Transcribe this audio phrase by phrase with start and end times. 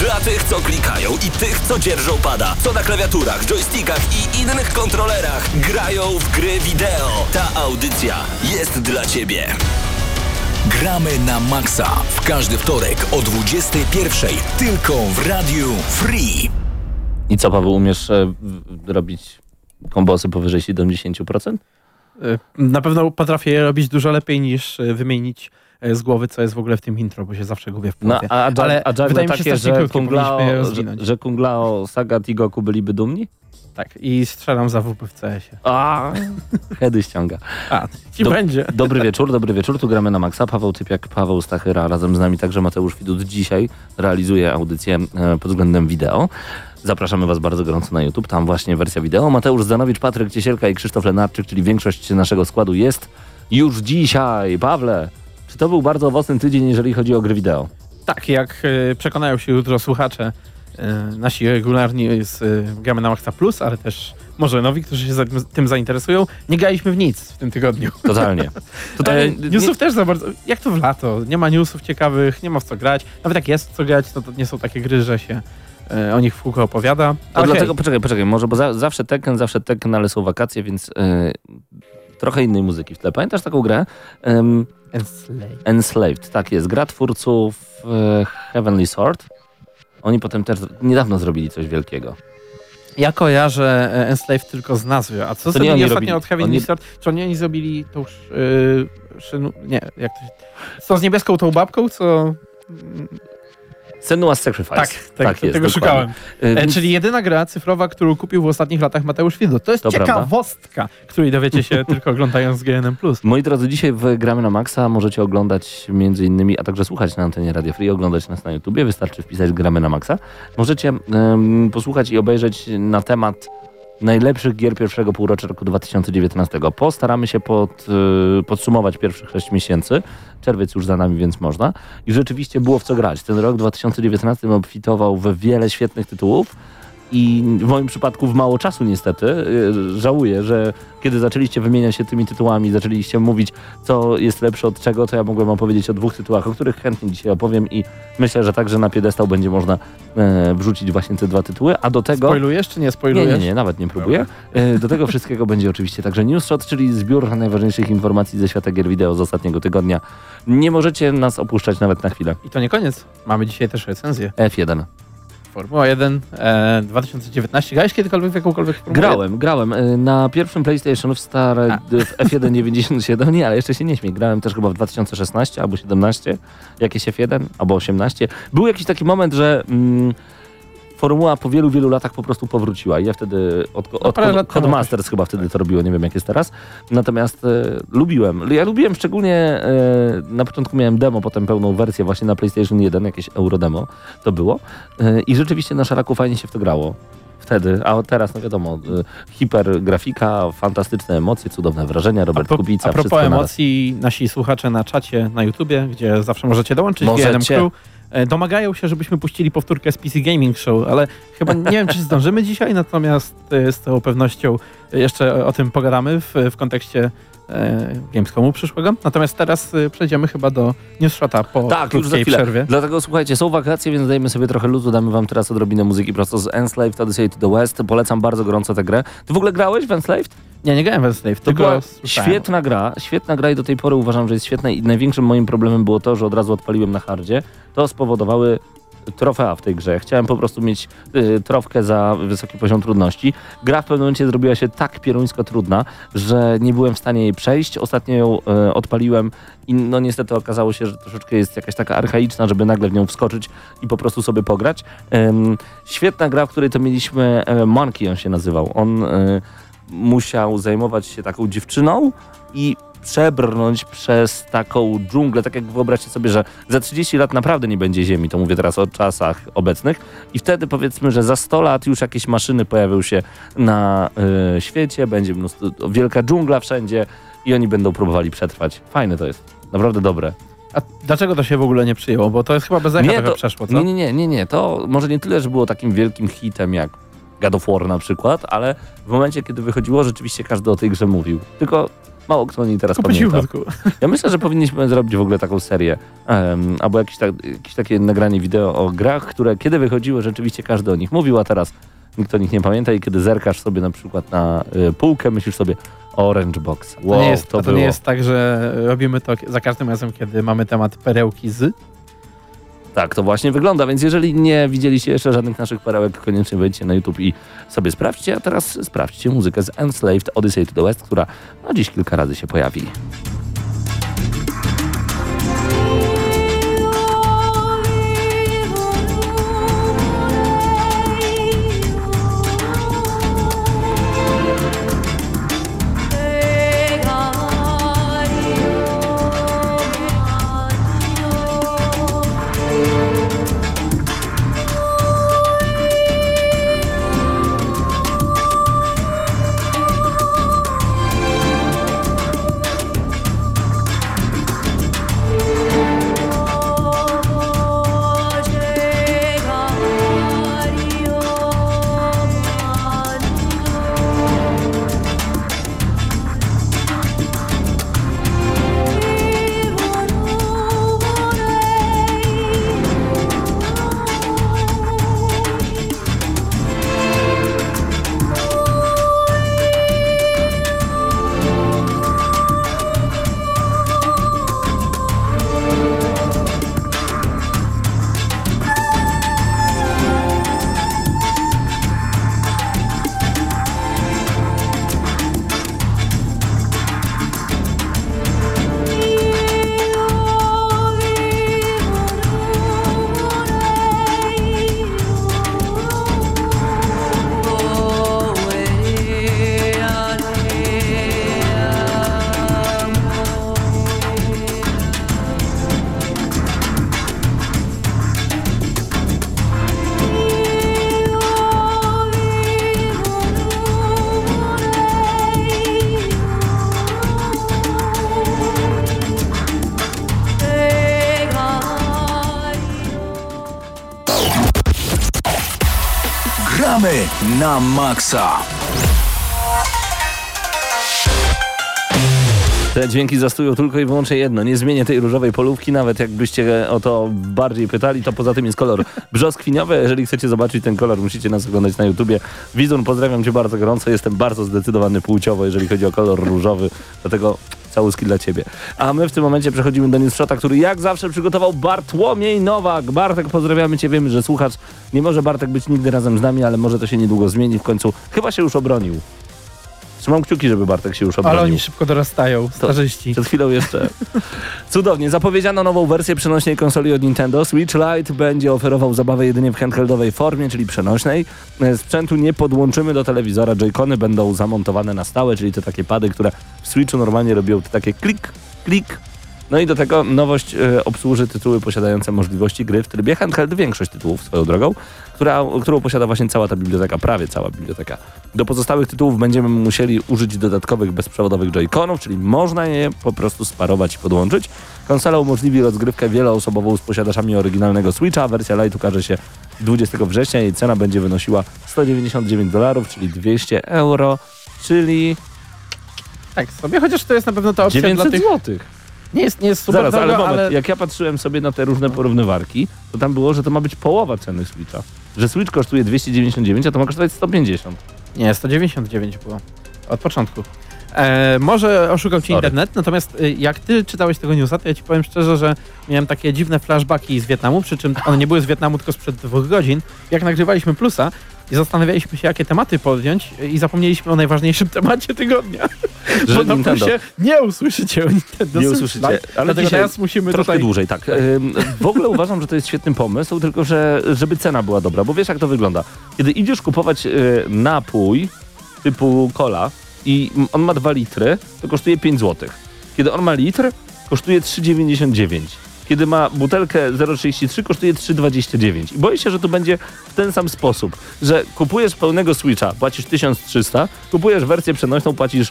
[0.00, 4.72] Dla tych, co klikają i tych, co dzierżą pada, co na klawiaturach, joystickach i innych
[4.72, 7.26] kontrolerach grają w gry wideo.
[7.32, 8.16] Ta audycja
[8.58, 9.46] jest dla Ciebie.
[10.80, 16.50] Gramy na maksa w każdy wtorek o 21.00 tylko w Radiu Free.
[17.28, 19.38] I co, Paweł, umiesz e, w- robić
[19.90, 21.54] kombosy powyżej 70%?
[22.22, 25.50] Y, Na pewno potrafię je robić dużo lepiej niż y, wymienić
[25.92, 28.08] z głowy, co jest w ogóle w tym intro, bo się zawsze gubię w No,
[28.08, 28.32] połowie.
[28.32, 30.74] a, a, Ale a juggle wydaje mi się takie, że krótkie, Kung powinniśmy je Lao,
[30.74, 33.28] że, że Kung Lao, Sagat i Goku byliby dumni?
[33.74, 35.58] Tak, i strzelam za WP w CS-ie.
[35.64, 36.12] A,
[36.80, 37.38] Hedy ściąga.
[37.70, 38.64] A, ci Do- będzie.
[38.74, 39.78] Dobry wieczór, dobry wieczór.
[39.78, 40.46] Tu gramy na maksa.
[40.46, 45.50] Paweł Typiak, Paweł Stachyra, razem z nami także Mateusz Widut dzisiaj realizuje audycję e, pod
[45.50, 46.28] względem wideo.
[46.84, 49.30] Zapraszamy Was bardzo gorąco na YouTube, tam właśnie wersja wideo.
[49.30, 53.08] Mateusz Zdanowicz, Patryk Ciesielka i Krzysztof Lenarczyk, czyli większość naszego składu jest
[53.50, 54.58] już dzisiaj.
[54.58, 55.08] Pawle,
[55.56, 57.68] czy to był bardzo owocny tydzień, jeżeli chodzi o gry wideo?
[58.04, 58.56] Tak, jak
[58.90, 60.32] y, przekonają się jutro słuchacze,
[61.14, 65.14] y, nasi regularni z y, Gramy na Maxa Plus, ale też może nowi, którzy się
[65.14, 67.90] za, tym zainteresują, nie graliśmy w nic w tym tygodniu.
[68.02, 68.50] Totalnie.
[68.94, 70.26] E, Totalnie nie- newsów też za bardzo.
[70.46, 71.20] Jak to w lato?
[71.28, 73.04] Nie ma newsów ciekawych, nie ma w co grać.
[73.24, 75.42] Nawet jak jest w co grać, to, to nie są takie gry, że się
[75.90, 77.16] e, o nich w kółko opowiada.
[77.34, 80.90] Dlatego, hej, poczekaj, poczekaj, może, bo za, zawsze Tekken, zawsze Tekken, ale są wakacje, więc
[80.96, 81.32] e,
[82.18, 83.12] trochę innej muzyki w tle.
[83.12, 83.86] Pamiętasz taką grę?
[84.22, 84.66] Em,
[84.96, 85.56] Enslave.
[85.64, 86.66] Enslaved, tak jest.
[86.66, 87.54] Gra twórców
[87.84, 89.24] e, Heavenly Sword.
[90.02, 92.16] Oni potem też niedawno zrobili coś wielkiego.
[92.98, 95.24] Ja kojarzę e, Enslave tylko z nazwy.
[95.26, 96.12] A co To zrobili oni ostatnio robili.
[96.12, 96.82] od Heavenly Oni- Sword?
[97.00, 98.30] Czy oni, oni zrobili tą sz,
[99.18, 99.52] y, szynu...
[99.66, 100.32] Nie, jak to się...
[100.82, 102.34] Co z niebieską tą babką, co...
[104.06, 104.76] Senua's Sacrifice.
[104.76, 105.70] Tak, tak, jest, tego dokładnie.
[105.70, 106.08] szukałem.
[106.58, 109.64] E, E, czyli jedyna gra cyfrowa, którą kupił w ostatnich latach Mateusz Widut.
[109.64, 110.06] To jest To prawda.
[110.14, 112.96] ciekawostka, której dowiecie się tylko oglądając GNM+.
[113.22, 117.24] Moi drodzy, dzisiaj w Gramy na Maxa możecie oglądać między innymi, a także słuchać na
[117.24, 120.18] antenie Radio Free, oglądać nas na YouTubie, wystarczy wpisać Gramy na Maxa.
[120.58, 120.92] Możecie
[121.72, 123.46] posłuchać i obejrzeć na temat
[124.00, 126.60] najlepszych gier pierwszego półrocza roku 2019.
[126.76, 127.86] Postaramy się pod,
[128.40, 130.02] y, podsumować pierwszych 6 miesięcy.
[130.40, 131.72] Czerwiec już za nami, więc można.
[132.06, 133.22] I rzeczywiście było w co grać.
[133.22, 136.56] Ten rok 2019 obfitował we wiele świetnych tytułów.
[137.12, 139.26] I w moim przypadku w mało czasu niestety.
[139.26, 140.72] Y, Żałuję, że
[141.02, 143.52] kiedy zaczęliście wymieniać się tymi tytułami, zaczęliście mówić,
[143.82, 147.10] co jest lepsze od czego, to ja mogłem opowiedzieć o dwóch tytułach, o których chętnie
[147.10, 147.84] dzisiaj opowiem i
[148.18, 149.78] myślę, że także na piedestał będzie można
[150.16, 152.26] e, wrzucić właśnie te dwa tytuły, a do tego...
[152.28, 153.40] Spoilujesz czy nie Nie, spoilujesz?
[153.40, 154.26] nie, nie, nawet nie próbuję.
[154.52, 158.88] E, Do tego wszystkiego będzie oczywiście także Newsshot, czyli zbiór najważniejszych informacji ze świata gier
[158.88, 160.00] wideo z ostatniego tygodnia.
[160.46, 162.36] Nie możecie nas opuszczać nawet na chwilę.
[162.44, 163.04] I to nie koniec.
[163.26, 164.32] Mamy dzisiaj też recenzję.
[164.36, 164.84] F1.
[165.56, 167.76] Formuła 1 e, 2019.
[167.76, 169.72] Grałeś kiedykolwiek w jakąkolwiek Formułę Grałem, grałem.
[169.72, 171.78] e, Na pierwszym PlayStation w stare A.
[171.90, 174.12] w F1 97, nie, ale jeszcze się nie śmiej.
[174.12, 176.38] Grałem też chyba w 2016 albo 17,
[176.80, 178.28] jakieś F1 albo 18.
[178.52, 180.14] Był jakiś taki moment, że mm,
[180.96, 183.00] formuła po wielu, wielu latach po prostu powróciła.
[183.00, 186.02] I ja wtedy od, od, parę od temu Codemasters chyba wtedy to robiło, nie wiem
[186.02, 186.52] jak jest teraz.
[186.90, 187.48] Natomiast e,
[187.92, 188.52] lubiłem.
[188.52, 193.04] Ja lubiłem szczególnie, e, na początku miałem demo, potem pełną wersję właśnie na PlayStation 1,
[193.04, 193.86] jakieś Eurodemo
[194.24, 194.58] to było.
[195.00, 196.94] E, I rzeczywiście na szaraku fajnie się w to grało.
[197.38, 202.92] Wtedy, a teraz, no wiadomo, y, hipergrafika, fantastyczne emocje, cudowne wrażenia, Robert pro- Kubica, a
[202.92, 207.30] propos emocji, nasi słuchacze na czacie na YouTubie, gdzie zawsze możecie dołączyć Możecie.
[207.30, 207.70] GNM Crew, e,
[208.26, 211.06] domagają się, żebyśmy puścili powtórkę z PC Gaming Show, ale
[211.38, 214.58] chyba nie wiem, czy zdążymy dzisiaj, natomiast e, z całą pewnością
[214.92, 217.10] jeszcze o tym pogadamy w, w kontekście
[217.48, 218.94] e, Gamescomu przyszłego.
[219.04, 222.64] Natomiast teraz e, przejdziemy chyba do Newsshota po Tak, już za krótkiej przerwie.
[222.68, 226.38] Dlatego słuchajcie, są wakacje, więc dajmy sobie trochę luzu, damy wam teraz odrobinę muzyki prosto
[226.38, 227.82] z Enslaved Odyssey to the West.
[227.88, 229.04] Polecam bardzo gorąco tę grę.
[229.26, 230.28] Ty w ogóle grałeś w Enslaved?
[230.64, 233.96] Nie, nie grałem w Enslave, To była świetna gra, świetna gra i do tej pory
[233.96, 237.00] uważam, że jest świetna i największym moim problemem było to, że od razu odpaliłem na
[237.00, 237.42] hardzie.
[237.74, 238.58] To spowodowały
[239.12, 240.00] trofea w tej grze.
[240.00, 243.32] Chciałem po prostu mieć y, trofkę za wysoki poziom trudności.
[243.64, 247.34] Gra w pewnym momencie zrobiła się tak pieruńsko trudna, że nie byłem w stanie jej
[247.34, 247.78] przejść.
[247.78, 248.38] Ostatnio ją
[248.68, 249.30] y, odpaliłem
[249.66, 253.06] i no niestety okazało się, że troszeczkę jest jakaś taka archaiczna, żeby nagle w nią
[253.06, 253.50] wskoczyć
[253.82, 254.84] i po prostu sobie pograć.
[255.14, 258.72] Ym, świetna gra, w której to mieliśmy, e, Monkey on się nazywał.
[258.74, 259.42] On y,
[259.90, 262.12] musiał zajmować się taką dziewczyną
[262.54, 262.76] i
[263.06, 268.04] przebrnąć przez taką dżunglę, tak jak wyobraźcie sobie, że za 30 lat naprawdę nie będzie
[268.04, 270.00] Ziemi, to mówię teraz o czasach obecnych
[270.34, 273.22] i wtedy powiedzmy, że za 100 lat już jakieś maszyny pojawią się
[273.56, 274.10] na
[274.56, 277.06] y, świecie, będzie mnóstwo, wielka dżungla wszędzie
[277.44, 278.80] i oni będą próbowali przetrwać.
[278.90, 280.32] Fajne to jest, naprawdę dobre.
[280.74, 282.30] A dlaczego to się w ogóle nie przyjęło?
[282.30, 283.72] Bo to jest chyba bez echa to, przeszło, co?
[283.72, 286.90] nie, nie, nie, nie, nie, to może nie tyle, że było takim wielkim hitem jak
[287.40, 288.74] God of War na przykład, ale
[289.06, 291.40] w momencie, kiedy wychodziło, rzeczywiście każdy o tej grze mówił.
[291.58, 291.90] Tylko
[292.28, 293.36] mało kto o niej teraz Po pamięta.
[293.42, 293.58] cichutku.
[294.00, 297.98] Ja myślę, że powinniśmy zrobić w ogóle taką serię, em, albo jakieś, tak, jakieś takie
[297.98, 301.72] nagranie wideo o grach, które kiedy wychodziły, rzeczywiście każdy o nich mówił, a teraz
[302.18, 305.54] nikt o nich nie pamięta i kiedy zerkasz sobie na przykład na y, półkę, myślisz
[305.54, 305.76] sobie
[306.16, 306.96] Orange Box.
[307.02, 310.12] Wow, to nie jest, to to nie jest tak, że robimy to za każdym razem,
[310.12, 311.74] kiedy mamy temat perełki z.
[312.96, 316.94] Tak, to właśnie wygląda, więc jeżeli nie widzieliście jeszcze żadnych naszych perełek, koniecznie wejdźcie na
[316.94, 317.32] YouTube i
[317.68, 321.26] sobie sprawdźcie, a teraz sprawdźcie muzykę z Enslaved Odyssey to the West, która
[321.64, 322.82] no, dziś kilka razy się pojawi.
[437.46, 438.38] Na maksa.
[442.74, 444.42] Te dźwięki zastują tylko i wyłącznie jedno.
[444.42, 448.58] Nie zmienię tej różowej polówki, nawet jakbyście o to bardziej pytali, to poza tym jest
[448.58, 449.78] kolor brzoskwiniowy.
[449.82, 452.20] Jeżeli chcecie zobaczyć ten kolor, musicie nas oglądać na YouTubie.
[452.54, 453.90] Wizun, pozdrawiam cię bardzo gorąco.
[453.90, 456.70] Jestem bardzo zdecydowany płciowo, jeżeli chodzi o kolor różowy.
[457.02, 457.38] Dlatego
[457.76, 458.44] całuski dla ciebie.
[458.78, 462.90] A my w tym momencie przechodzimy do newsshota, który jak zawsze przygotował Bartłomiej Nowak.
[462.90, 463.88] Bartek, pozdrawiamy cię.
[463.88, 464.52] Wiemy, że słuchasz.
[464.92, 467.58] Nie może Bartek być nigdy razem z nami, ale może to się niedługo zmieni.
[467.58, 468.94] W końcu chyba się już obronił.
[470.06, 471.38] Trzymam kciuki, żeby Bartek się już obronił.
[471.38, 473.12] Ale oni szybko dorastają, starzyści.
[473.12, 473.88] Przed chwilą jeszcze.
[474.70, 475.10] Cudownie.
[475.10, 477.44] Zapowiedziano nową wersję przenośnej konsoli od Nintendo.
[477.44, 481.26] Switch Lite będzie oferował zabawę jedynie w handheldowej formie, czyli przenośnej.
[481.60, 483.54] E, Sprzętu nie podłączymy do telewizora.
[483.54, 486.32] Joy-Cony będą zamontowane na stałe, czyli te takie pady, które
[486.62, 488.32] w Switchu normalnie robią takie klik,
[488.64, 488.98] klik.
[489.50, 493.54] No i do tego nowość e, obsłuży tytuły posiadające możliwości gry w trybie handheld.
[493.54, 494.74] Większość tytułów swoją drogą,
[495.14, 497.98] która, którą posiada właśnie cała ta biblioteka, prawie cała biblioteka.
[498.34, 503.94] Do pozostałych tytułów będziemy musieli użyć dodatkowych bezprzewodowych joyconów, czyli można je po prostu sparować
[503.94, 504.48] i podłączyć.
[504.88, 508.28] Konsola umożliwi rozgrywkę wieloosobową z posiadaczami oryginalnego Switcha.
[508.28, 509.18] Wersja Lite ukaże się
[509.60, 510.40] 20 września.
[510.40, 514.18] Jej cena będzie wynosiła 199 dolarów, czyli 200 euro,
[514.62, 515.16] czyli
[516.34, 518.28] Tak sobie, chociaż to jest na pewno ta opcja 900 dla tych...
[518.28, 518.75] złotych.
[519.14, 520.52] Nie jest, nie jest super Zaraz, ale drogo, moment, ale...
[520.52, 523.76] jak ja patrzyłem sobie na te różne porównywarki, to tam było, że to ma być
[523.76, 524.82] połowa ceny Switcha.
[525.16, 527.76] Że Switch kosztuje 299, a to ma kosztować 150.
[528.16, 529.40] Nie, 199 było.
[529.88, 530.42] Od początku.
[530.94, 532.36] E, może oszukał cię Sorry.
[532.36, 535.54] internet, natomiast y, jak ty czytałeś tego newsa, to ja ci powiem szczerze, że
[535.88, 539.16] miałem takie dziwne flashbacki z Wietnamu, przy czym one nie były z Wietnamu, tylko sprzed
[539.16, 539.80] dwóch godzin.
[540.10, 541.12] Jak nagrywaliśmy plusa
[541.50, 545.68] i zastanawialiśmy się, jakie tematy podjąć i zapomnieliśmy o najważniejszym temacie tygodnia.
[546.28, 546.86] Że Bo na Nintendo.
[546.86, 550.58] plusie nie usłyszycie o Nintendo Nie usłyszycie, ale dlatego dzisiaj teraz musimy Troszkę tutaj...
[550.58, 551.00] dłużej, tak.
[551.80, 555.14] W ogóle uważam, że to jest świetny pomysł, tylko że żeby cena była dobra, bo
[555.14, 555.84] wiesz jak to wygląda.
[556.16, 558.28] Kiedy idziesz kupować y, napój
[558.82, 559.70] typu cola
[560.06, 562.48] i on ma 2 litry, to kosztuje 5 zł.
[562.96, 563.70] Kiedy on ma litr,
[564.10, 565.40] kosztuje 3,99.
[565.88, 568.94] Kiedy ma butelkę 0,33, kosztuje 3,29.
[568.94, 569.78] I boję się, że to będzie
[570.08, 575.50] w ten sam sposób, że kupujesz pełnego Switcha, płacisz 1300, kupujesz wersję przenośną, płacisz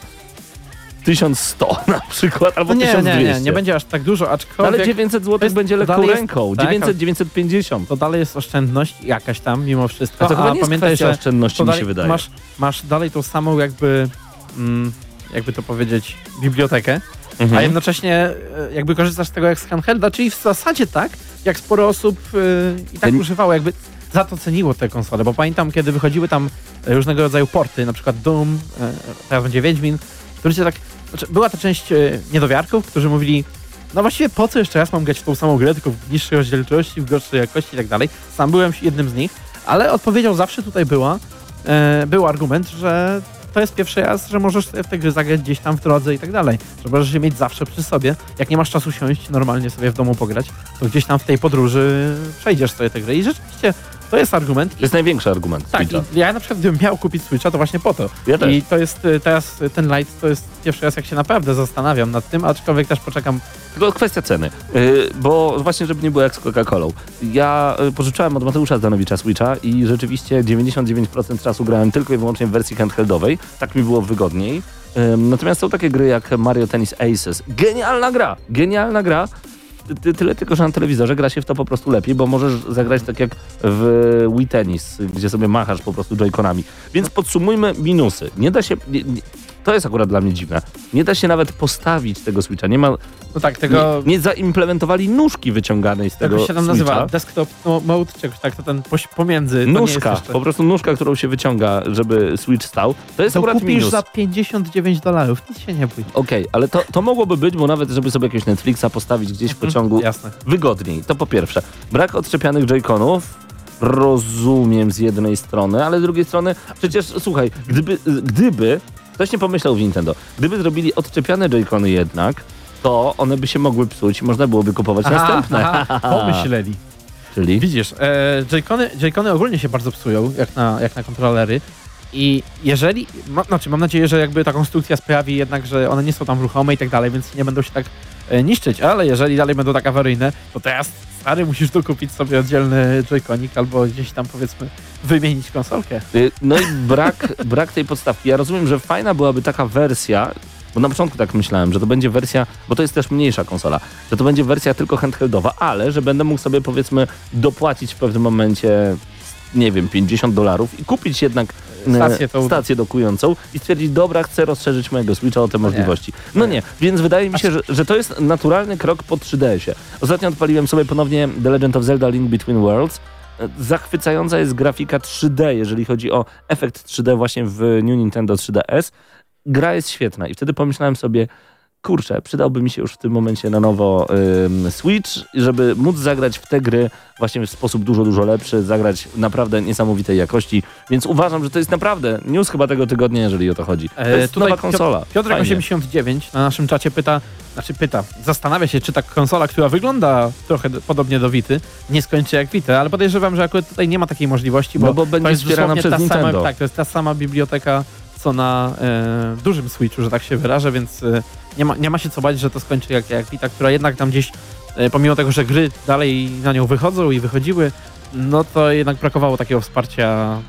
[1.06, 3.24] 1100 na przykład, albo No nie, 1200.
[3.27, 6.15] nie, nie, nie będzie aż tak dużo, No aczkolwiek ale 900 zł będzie lekką jest-
[6.15, 6.56] ręką.
[6.56, 7.88] tak, 900, 950.
[7.89, 10.25] to dalej jest oszczędność jakaś tam mimo wszystko.
[10.25, 12.08] A to chyba nie jest pamiętaj, że oszczędności, mi się wydaje.
[12.08, 14.10] Masz, masz dalej tą samą jakby,
[14.58, 14.92] mm,
[15.34, 17.01] jakby to powiedzieć, bibliotekę,
[17.39, 17.58] Mhm.
[17.58, 21.12] a jednocześnie e, jakby korzystasz z tego jak z handhelda, czyli w zasadzie tak,
[21.46, 22.38] jak sporo osób e,
[22.94, 23.74] i tak Ten- używało, jakby
[24.13, 26.50] za to ceniło te konsole, bo pamiętam, kiedy wychodziły tam
[26.88, 28.60] e, różnego rodzaju porty, na przykład Doom,
[29.30, 29.98] teraz będzie Wiedźmin,
[30.44, 30.75] to ludzie tak,
[31.10, 31.86] znaczy była ta część
[32.34, 33.44] niedowiarków, którzy mówili,
[33.94, 36.38] no właściwie po co jeszcze raz mam grać w tą samą grę, tylko w niższej
[36.38, 38.10] rozdzielczości, w gorszej jakości i tak dalej.
[38.38, 39.32] Sam byłem jednym z nich,
[39.65, 41.20] ale odpowiedzią zawsze tutaj była,
[42.08, 43.22] był argument, że
[43.55, 46.15] to jest pierwszy raz, że możesz sobie w te gry zagrać gdzieś tam w drodze
[46.15, 46.57] i tak dalej.
[46.83, 48.15] Że możesz mieć zawsze przy sobie.
[48.39, 50.45] Jak nie masz czasu siąść normalnie sobie w domu pograć,
[50.79, 53.15] to gdzieś tam w tej podróży przejdziesz sobie tę grę.
[53.15, 53.74] I rzeczywiście
[54.12, 54.75] to jest argument.
[54.75, 55.71] To jest największy argument.
[55.71, 58.09] Tak, ja na przykład gdybym miał kupić Switcha, to właśnie po to.
[58.27, 58.53] Ja też.
[58.53, 61.55] I to jest y, teraz y, ten Lite, to jest pierwszy raz, jak się naprawdę
[61.55, 63.39] zastanawiam nad tym, aczkolwiek też poczekam.
[63.74, 66.91] Tylko kwestia ceny, yy, bo właśnie, żeby nie było jak z Coca-Colą.
[67.24, 72.47] Ja yy, pożyczałem od Mateusza Zdanowicza Switcha i rzeczywiście 99% czasu grałem tylko i wyłącznie
[72.47, 73.39] w wersji handheldowej.
[73.59, 74.62] Tak mi było wygodniej.
[75.17, 77.43] Natomiast są takie gry jak Mario Tennis Aces.
[77.47, 78.35] Genialna gra!
[78.50, 79.27] Genialna gra.
[79.88, 82.27] Ty- Ty, tyle tylko, że na telewizorze gra się w to po prostu lepiej, bo
[82.27, 86.63] możesz zagrać tak jak w Wii Tennis, gdzie sobie machasz po prostu joyconami.
[86.94, 88.30] Więc podsumujmy minusy.
[88.38, 88.75] Nie da się...
[88.88, 89.22] Nie, nie,
[89.65, 90.62] to jest akurat dla mnie dziwne.
[90.93, 92.67] Nie da się nawet postawić tego Switcha.
[92.67, 92.89] Nie ma
[93.36, 96.84] No tak, tego, nie, nie zaimplementowali nóżki wyciąganej z tego tego się tam Switcha.
[96.86, 98.81] nazywa, desktop no, mode, czy jakoś tak, to ten
[99.15, 99.65] pomiędzy.
[99.65, 102.95] to Nóżka, jeszcze- po prostu nóżka, którą się wyciąga, żeby Switch stał.
[103.17, 103.91] To jest To akurat kupisz minus.
[103.91, 106.03] za 59 dolarów, nic się nie bój.
[106.13, 109.55] Okej, ale to, to mogłoby być, bo nawet żeby sobie jakiegoś Netflixa postawić gdzieś w
[109.55, 110.31] pociągu Jasne.
[110.48, 111.03] wygodniej.
[111.07, 111.62] To po pierwsze.
[111.91, 113.45] Brak odczepianych joyconów.
[113.81, 118.81] Rozumiem z jednej strony, ale z drugiej strony, przecież słuchaj, gdyby, gdyby
[119.15, 122.43] ktoś nie pomyślał w Nintendo, gdyby zrobili odczepiane joycony jednak,
[122.84, 125.69] to one by się mogły psuć i można byłoby kupować następne.
[125.69, 126.74] aha, pomyśleli.
[127.36, 131.62] Czyli Widzisz, e, Joy-Cony, Joy-Cony ogólnie się bardzo psują, jak na, jak na kontrolery.
[132.13, 136.13] I jeżeli, ma, znaczy mam nadzieję, że jakby ta konstrukcja sprawi jednak, że one nie
[136.13, 137.86] są tam ruchome i tak dalej, więc nie będą się tak
[138.29, 140.91] e, niszczyć, ale jeżeli dalej będą tak awaryjne, to teraz
[141.25, 144.70] stary musisz dokupić sobie oddzielny Joy-Conik albo gdzieś tam powiedzmy
[145.03, 146.01] wymienić konsolkę.
[146.15, 148.29] Y, No i brak, brak tej podstawki.
[148.29, 150.32] Ja rozumiem, że fajna byłaby taka wersja,
[150.75, 153.79] bo na początku tak myślałem, że to będzie wersja, bo to jest też mniejsza konsola,
[154.12, 158.22] że to będzie wersja tylko handheldowa, ale że będę mógł sobie powiedzmy dopłacić w pewnym
[158.22, 158.96] momencie,
[159.55, 161.47] nie wiem, 50 dolarów i kupić jednak
[161.87, 166.13] e, Stację tą- stację dokującą i stwierdzić, dobra, chcę rozszerzyć mojego Switcha o te możliwości.
[166.35, 169.75] No nie, więc wydaje mi się, że, że to jest naturalny krok po 3DS-ie.
[170.01, 172.99] Ostatnio odpaliłem sobie ponownie The Legend of Zelda Link Between Worlds.
[173.39, 178.91] E, Zachwycająca jest grafika 3D, jeżeli chodzi o efekt 3D właśnie w New Nintendo 3DS.
[179.45, 181.27] Gra jest świetna i wtedy pomyślałem sobie,
[181.86, 184.08] kurczę, przydałby mi się już w tym momencie na nowo
[184.46, 186.89] ym, Switch, żeby móc zagrać w te gry
[187.20, 191.72] właśnie w sposób dużo, dużo lepszy, zagrać naprawdę niesamowitej jakości, więc uważam, że to jest
[191.72, 193.89] naprawdę news chyba tego tygodnia, jeżeli o to chodzi.
[193.89, 195.00] To E, jest tutaj nowa konsola.
[195.00, 195.58] Piotr- Piotrek Fajnie.
[195.58, 197.22] 89 na naszym czacie pyta,
[197.54, 202.01] znaczy pyta, zastanawia się, czy ta konsola, która wygląda trochę do, podobnie do Vity, nie
[202.01, 205.06] skończy jak Vita, ale podejrzewam, że akurat tutaj nie ma takiej możliwości, bo, No bo
[205.06, 206.32] będzie wspierana przez ta Nintendo.
[206.32, 207.84] sama, tak, to jest ta sama biblioteka,
[208.20, 211.24] co na e, dużym Switchu, że tak się wyrażę, więc e,
[211.57, 213.95] nie, ma, nie ma się co bać, że to skończy jak, jak Vita, która jednak
[213.95, 214.31] tam gdzieś,
[214.75, 217.71] e, pomimo tego, że gry dalej na nią wychodzą i wychodziły,
[218.13, 220.41] no to jednak brakowało takiego wsparcia mm,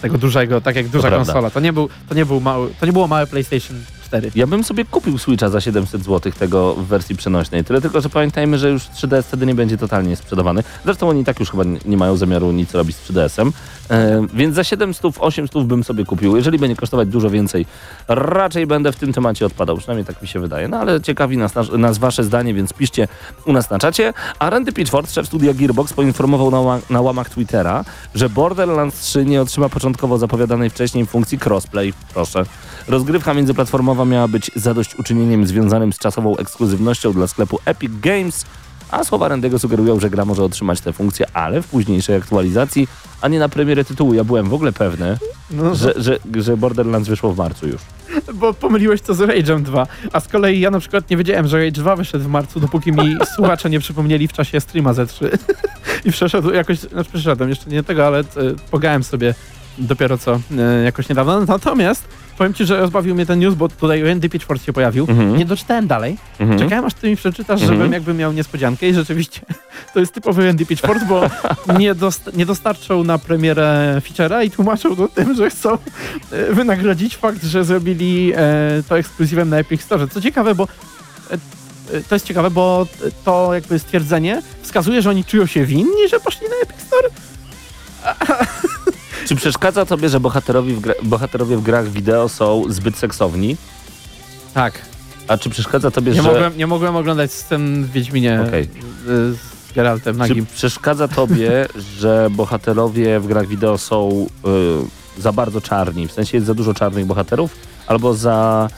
[0.00, 1.50] tego dużego, tak jak duża konsola.
[1.50, 3.76] To nie, był, to, nie był mały, to nie było małe PlayStation
[4.14, 4.30] 4.
[4.34, 7.64] Ja bym sobie kupił Switcha za 700 zł tego w wersji przenośnej.
[7.64, 10.62] Tyle tylko, że pamiętajmy, że już 3DS wtedy nie będzie totalnie sprzedawany.
[10.84, 13.52] Zresztą oni i tak już chyba nie- mają zamiaru nic robić z 3DS-em.
[13.90, 16.36] E, więc za 700, 800 bym sobie kupił.
[16.36, 17.66] Jeżeli będzie kosztować dużo więcej,
[18.08, 19.76] raczej będę w tym temacie odpadał.
[19.76, 20.68] Przynajmniej tak mi się wydaje.
[20.68, 23.08] No ale ciekawi nas, nas, wasze zdanie, więc piszcie
[23.46, 24.12] u nas na czacie.
[24.38, 29.42] A Randy Pitchford, szef studia Gearbox, poinformował na, na łamach Twittera, że Borderlands 3 nie
[29.42, 31.92] otrzyma początkowo zapowiadanej wcześniej funkcji crossplay.
[32.14, 32.44] Proszę.
[32.88, 38.44] Rozgrywka międzyplatformowa miała być zadośćuczynieniem związanym z czasową ekskluzywnością dla sklepu Epic Games,
[38.90, 42.88] a słowa Randego sugerują, że gra może otrzymać tę funkcję, ale w późniejszej aktualizacji,
[43.20, 44.14] a nie na premierę tytułu.
[44.14, 45.18] Ja byłem w ogóle pewny,
[45.50, 47.80] No, że, że, że Borderlands wyszło w marcu już.
[48.34, 49.86] Bo pomyliłeś to z Rage'em 2.
[50.12, 52.92] A z kolei ja na przykład nie wiedziałem, że Rage 2 wyszedł w marcu, dopóki
[52.92, 55.38] mi słuchacze nie przypomnieli w czasie streama Z3.
[56.04, 58.24] I przeszedł jakoś, znaczy przeszedłem jeszcze nie tego, ale e,
[58.70, 59.34] pogałem sobie
[59.78, 61.40] dopiero co e, jakoś niedawno.
[61.40, 65.06] Natomiast powiem ci, że rozbawił mnie ten news, bo tutaj Randy Pitchford się pojawił.
[65.08, 65.36] Mhm.
[65.36, 66.16] Nie doczytałem dalej.
[66.38, 66.58] Mhm.
[66.58, 67.78] Czekałem, aż ty mi przeczytasz, Mhm.
[67.78, 69.40] żebym jakby miał niespodziankę i rzeczywiście
[69.94, 71.30] to jest typowy Randy Pitchford, bo
[71.78, 75.78] nie, dost, nie dostarczał na premierę feature'a i tłumaczył to tym, że chcą
[76.32, 78.38] e, wynagrodzić fakt, że zrobili e,
[78.88, 80.08] to ekskluzywem na Epic Store.
[80.08, 80.68] Co ciekawe, bo
[81.30, 81.34] e,
[81.96, 82.86] e, to jest ciekawe, bo
[83.24, 87.08] to jakby stwierdzenie wskazuje, że oni czują się winni, że poszli na Epic Store.
[89.26, 93.56] Czy przeszkadza tobie, że bohaterowie w, gra- bohaterorowie w grach wideo są zbyt seksowni?
[94.54, 94.82] Tak.
[95.28, 96.28] A czy przeszkadza tobie, Nie, że...
[96.32, 98.68] mogłem, nie mogłem oglądać scen w Wiedźminie Okej.
[99.06, 99.38] z,
[99.74, 100.46] Geraltem Czy nagim.
[100.54, 101.66] przeszkadza tobie,
[102.00, 104.26] że bohaterowie w grach wideo są
[105.18, 106.08] y, za bardzo czarni?
[106.08, 107.56] W sensie jest za dużo czarnych bohaterów?
[107.86, 108.68] Albo za,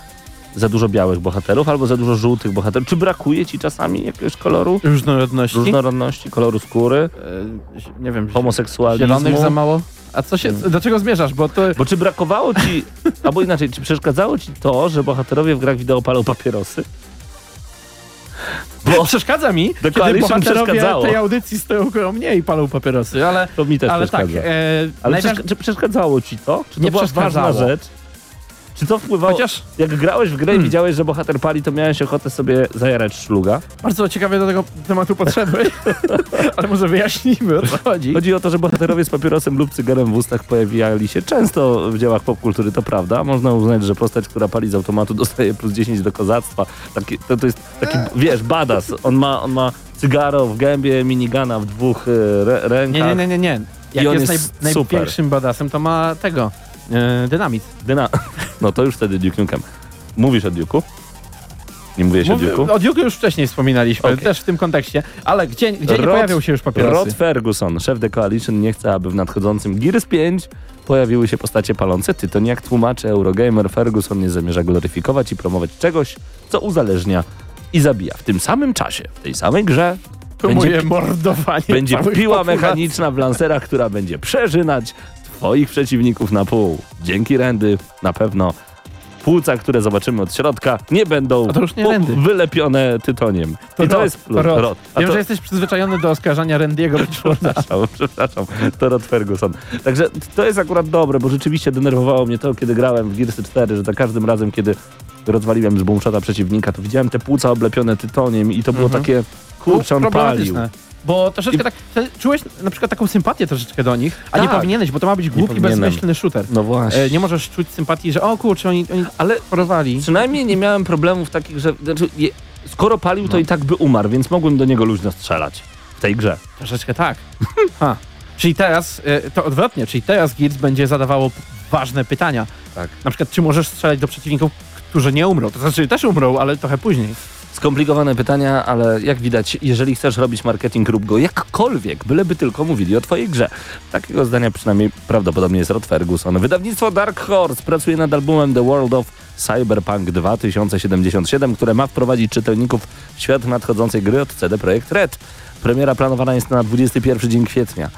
[0.57, 1.69] za dużo białych bohaterów?
[1.69, 2.89] Albo za dużo żółtych bohaterów?
[2.89, 4.81] Czy brakuje ci czasami jakiegoś koloru?
[4.85, 5.57] Różnorodności.
[5.59, 6.97] Różnorodności, koloru skóry?
[6.97, 9.07] E, nie wiem, Homoseksualizmu?
[9.07, 9.81] zielonych za mało.
[10.17, 11.35] A co się, do czego zmierzasz?
[11.35, 12.85] Bo to Bo czy brakowało ci,
[13.25, 16.85] albo inaczej, czy przeszkadzało ci to, że bohaterowie w grach wideo palą papierosy?
[18.85, 23.65] Bo przeszkadza mi, kiedy bohaterowie tej audycji stoją koło mnie i palą papierosy, ale, to
[23.65, 24.27] mi też ale tak.
[24.27, 24.49] przeszkadza.
[24.49, 26.65] E, Ale przeszk- czy przeszkadzało ci to?
[26.71, 27.81] Czy to Nie była ważna rzecz?
[28.77, 29.33] Czy to wpływało...
[29.33, 30.65] Chociaż Jak grałeś w grę i Hmm.
[30.65, 33.61] widziałeś, że bohater pali, to miałeś ochotę sobie zajarać szluga?
[33.83, 35.69] bardzo ciekawie do tego tematu podszedłeś,
[36.57, 38.15] ale może wyjaśnijmy o co chodzi.
[38.15, 41.99] Chodzi o to, że bohaterowie z papierosem lub cygarem w ustach pojawiali się często w
[41.99, 43.25] dziełach popkultury, to prawda.
[43.25, 46.67] Można uznać, że postać, która pali z automatu dostaje plus 10 do kozactwa.
[46.95, 48.93] Taki, to, to jest taki, wiesz, badass.
[49.03, 53.03] On ma, on ma cygaro w gębie, minigana w dwóch e, re, rękach.
[53.03, 53.61] Nie, nie, nie, nie, nie.
[53.95, 54.93] Jak on jest, jest naj, super.
[54.93, 56.51] największym badasem, to ma tego,
[56.93, 57.63] e, dynamit.
[57.87, 58.09] Dyna...
[58.61, 59.61] No to już wtedy Duke Nukem.
[60.17, 60.83] Mówisz o Duke'u?
[61.99, 62.71] Nie mówiłeś Mówię- o Duke'u?
[62.73, 64.25] o Duke'u już wcześniej wspominaliśmy, Okej.
[64.25, 66.95] też w tym kontekście, ale gdzie, gdzie nie Rod- pojawią się już papierosy?
[67.05, 70.49] Rod Ferguson, szef The Coalition, nie chce, aby w nadchodzącym Gears 5
[70.87, 72.47] pojawiły się postacie palące tytoń.
[72.47, 76.17] Jak tłumaczy Eurogamer, Ferguson nie zamierza gloryfikować i promować czegoś,
[76.49, 77.25] co uzależnia
[77.73, 78.15] i zabija.
[78.17, 79.97] W tym samym czasie, w tej samej grze,
[80.39, 82.47] Promuje będzie- mordowanie będzie piła populacji.
[82.63, 84.95] mechaniczna w lancerach, która będzie przeżynać
[85.37, 86.79] twoich przeciwników na pół.
[87.03, 88.53] Dzięki Randy na pewno
[89.25, 93.57] płuca, które zobaczymy od środka, nie będą nie po- wylepione tytoniem.
[93.77, 94.45] To I to Rod, jest plus.
[94.45, 94.79] Rod.
[94.99, 97.07] Wiem, to- że jesteś przyzwyczajony do oskarżania Randy'ego.
[97.11, 98.45] Przepraszam, przepraszam,
[98.79, 99.53] to Rod Ferguson.
[99.85, 103.77] Także to jest akurat dobre, bo rzeczywiście denerwowało mnie to, kiedy grałem w Gearsy 4,
[103.77, 104.75] że za każdym razem, kiedy
[105.27, 109.03] rozwaliłem z boomshota przeciwnika, to widziałem te płuca oblepione tytoniem i to było Mhm.
[109.03, 109.23] takie,
[109.65, 110.55] kurczę, on palił.
[111.07, 111.75] Bo troszeczkę I- tak,
[112.19, 114.57] czułeś na przykład taką sympatię troszeczkę do nich, a nie Tak.
[114.57, 116.45] powinieneś, bo to ma być głupi, bezmyślny shooter.
[116.51, 117.03] No właśnie.
[117.03, 119.99] E, nie możesz czuć sympatii, że o kurczę, oni, oni Ale porwali.
[120.03, 122.29] przynajmniej nie miałem problemów takich, że znaczy, je,
[122.67, 123.39] skoro palił, to No.
[123.39, 125.63] i tak by umarł, więc mogłem do niego luźno strzelać
[125.97, 126.37] w tej grze.
[126.59, 127.19] Troszeczkę tak.
[127.81, 127.97] ha.
[128.37, 131.31] Czyli teraz, e, to odwrotnie, czyli teraz Gears będzie zadawało
[131.71, 132.47] ważne pytania.
[132.75, 132.91] Tak.
[133.05, 134.53] Na przykład, czy możesz strzelać do przeciwników,
[134.91, 135.51] którzy nie umrą?
[135.51, 137.15] To znaczy też umrą, ale trochę później.
[137.57, 142.97] Skomplikowane pytania, ale jak widać, jeżeli chcesz robić marketing, rób go jakkolwiek, byleby tylko mówili
[142.97, 143.49] o twojej grze.
[143.93, 146.39] Takiego zdania przynajmniej prawdopodobnie jest Rod Ferguson.
[146.39, 152.87] Wydawnictwo Dark Horse pracuje nad albumem The World of Cyberpunk 2077, które ma wprowadzić czytelników
[153.17, 155.19] w świat nadchodzącej gry od CD Projekt Red.
[155.63, 157.91] Premiera planowana jest na 21 dzień kwietnia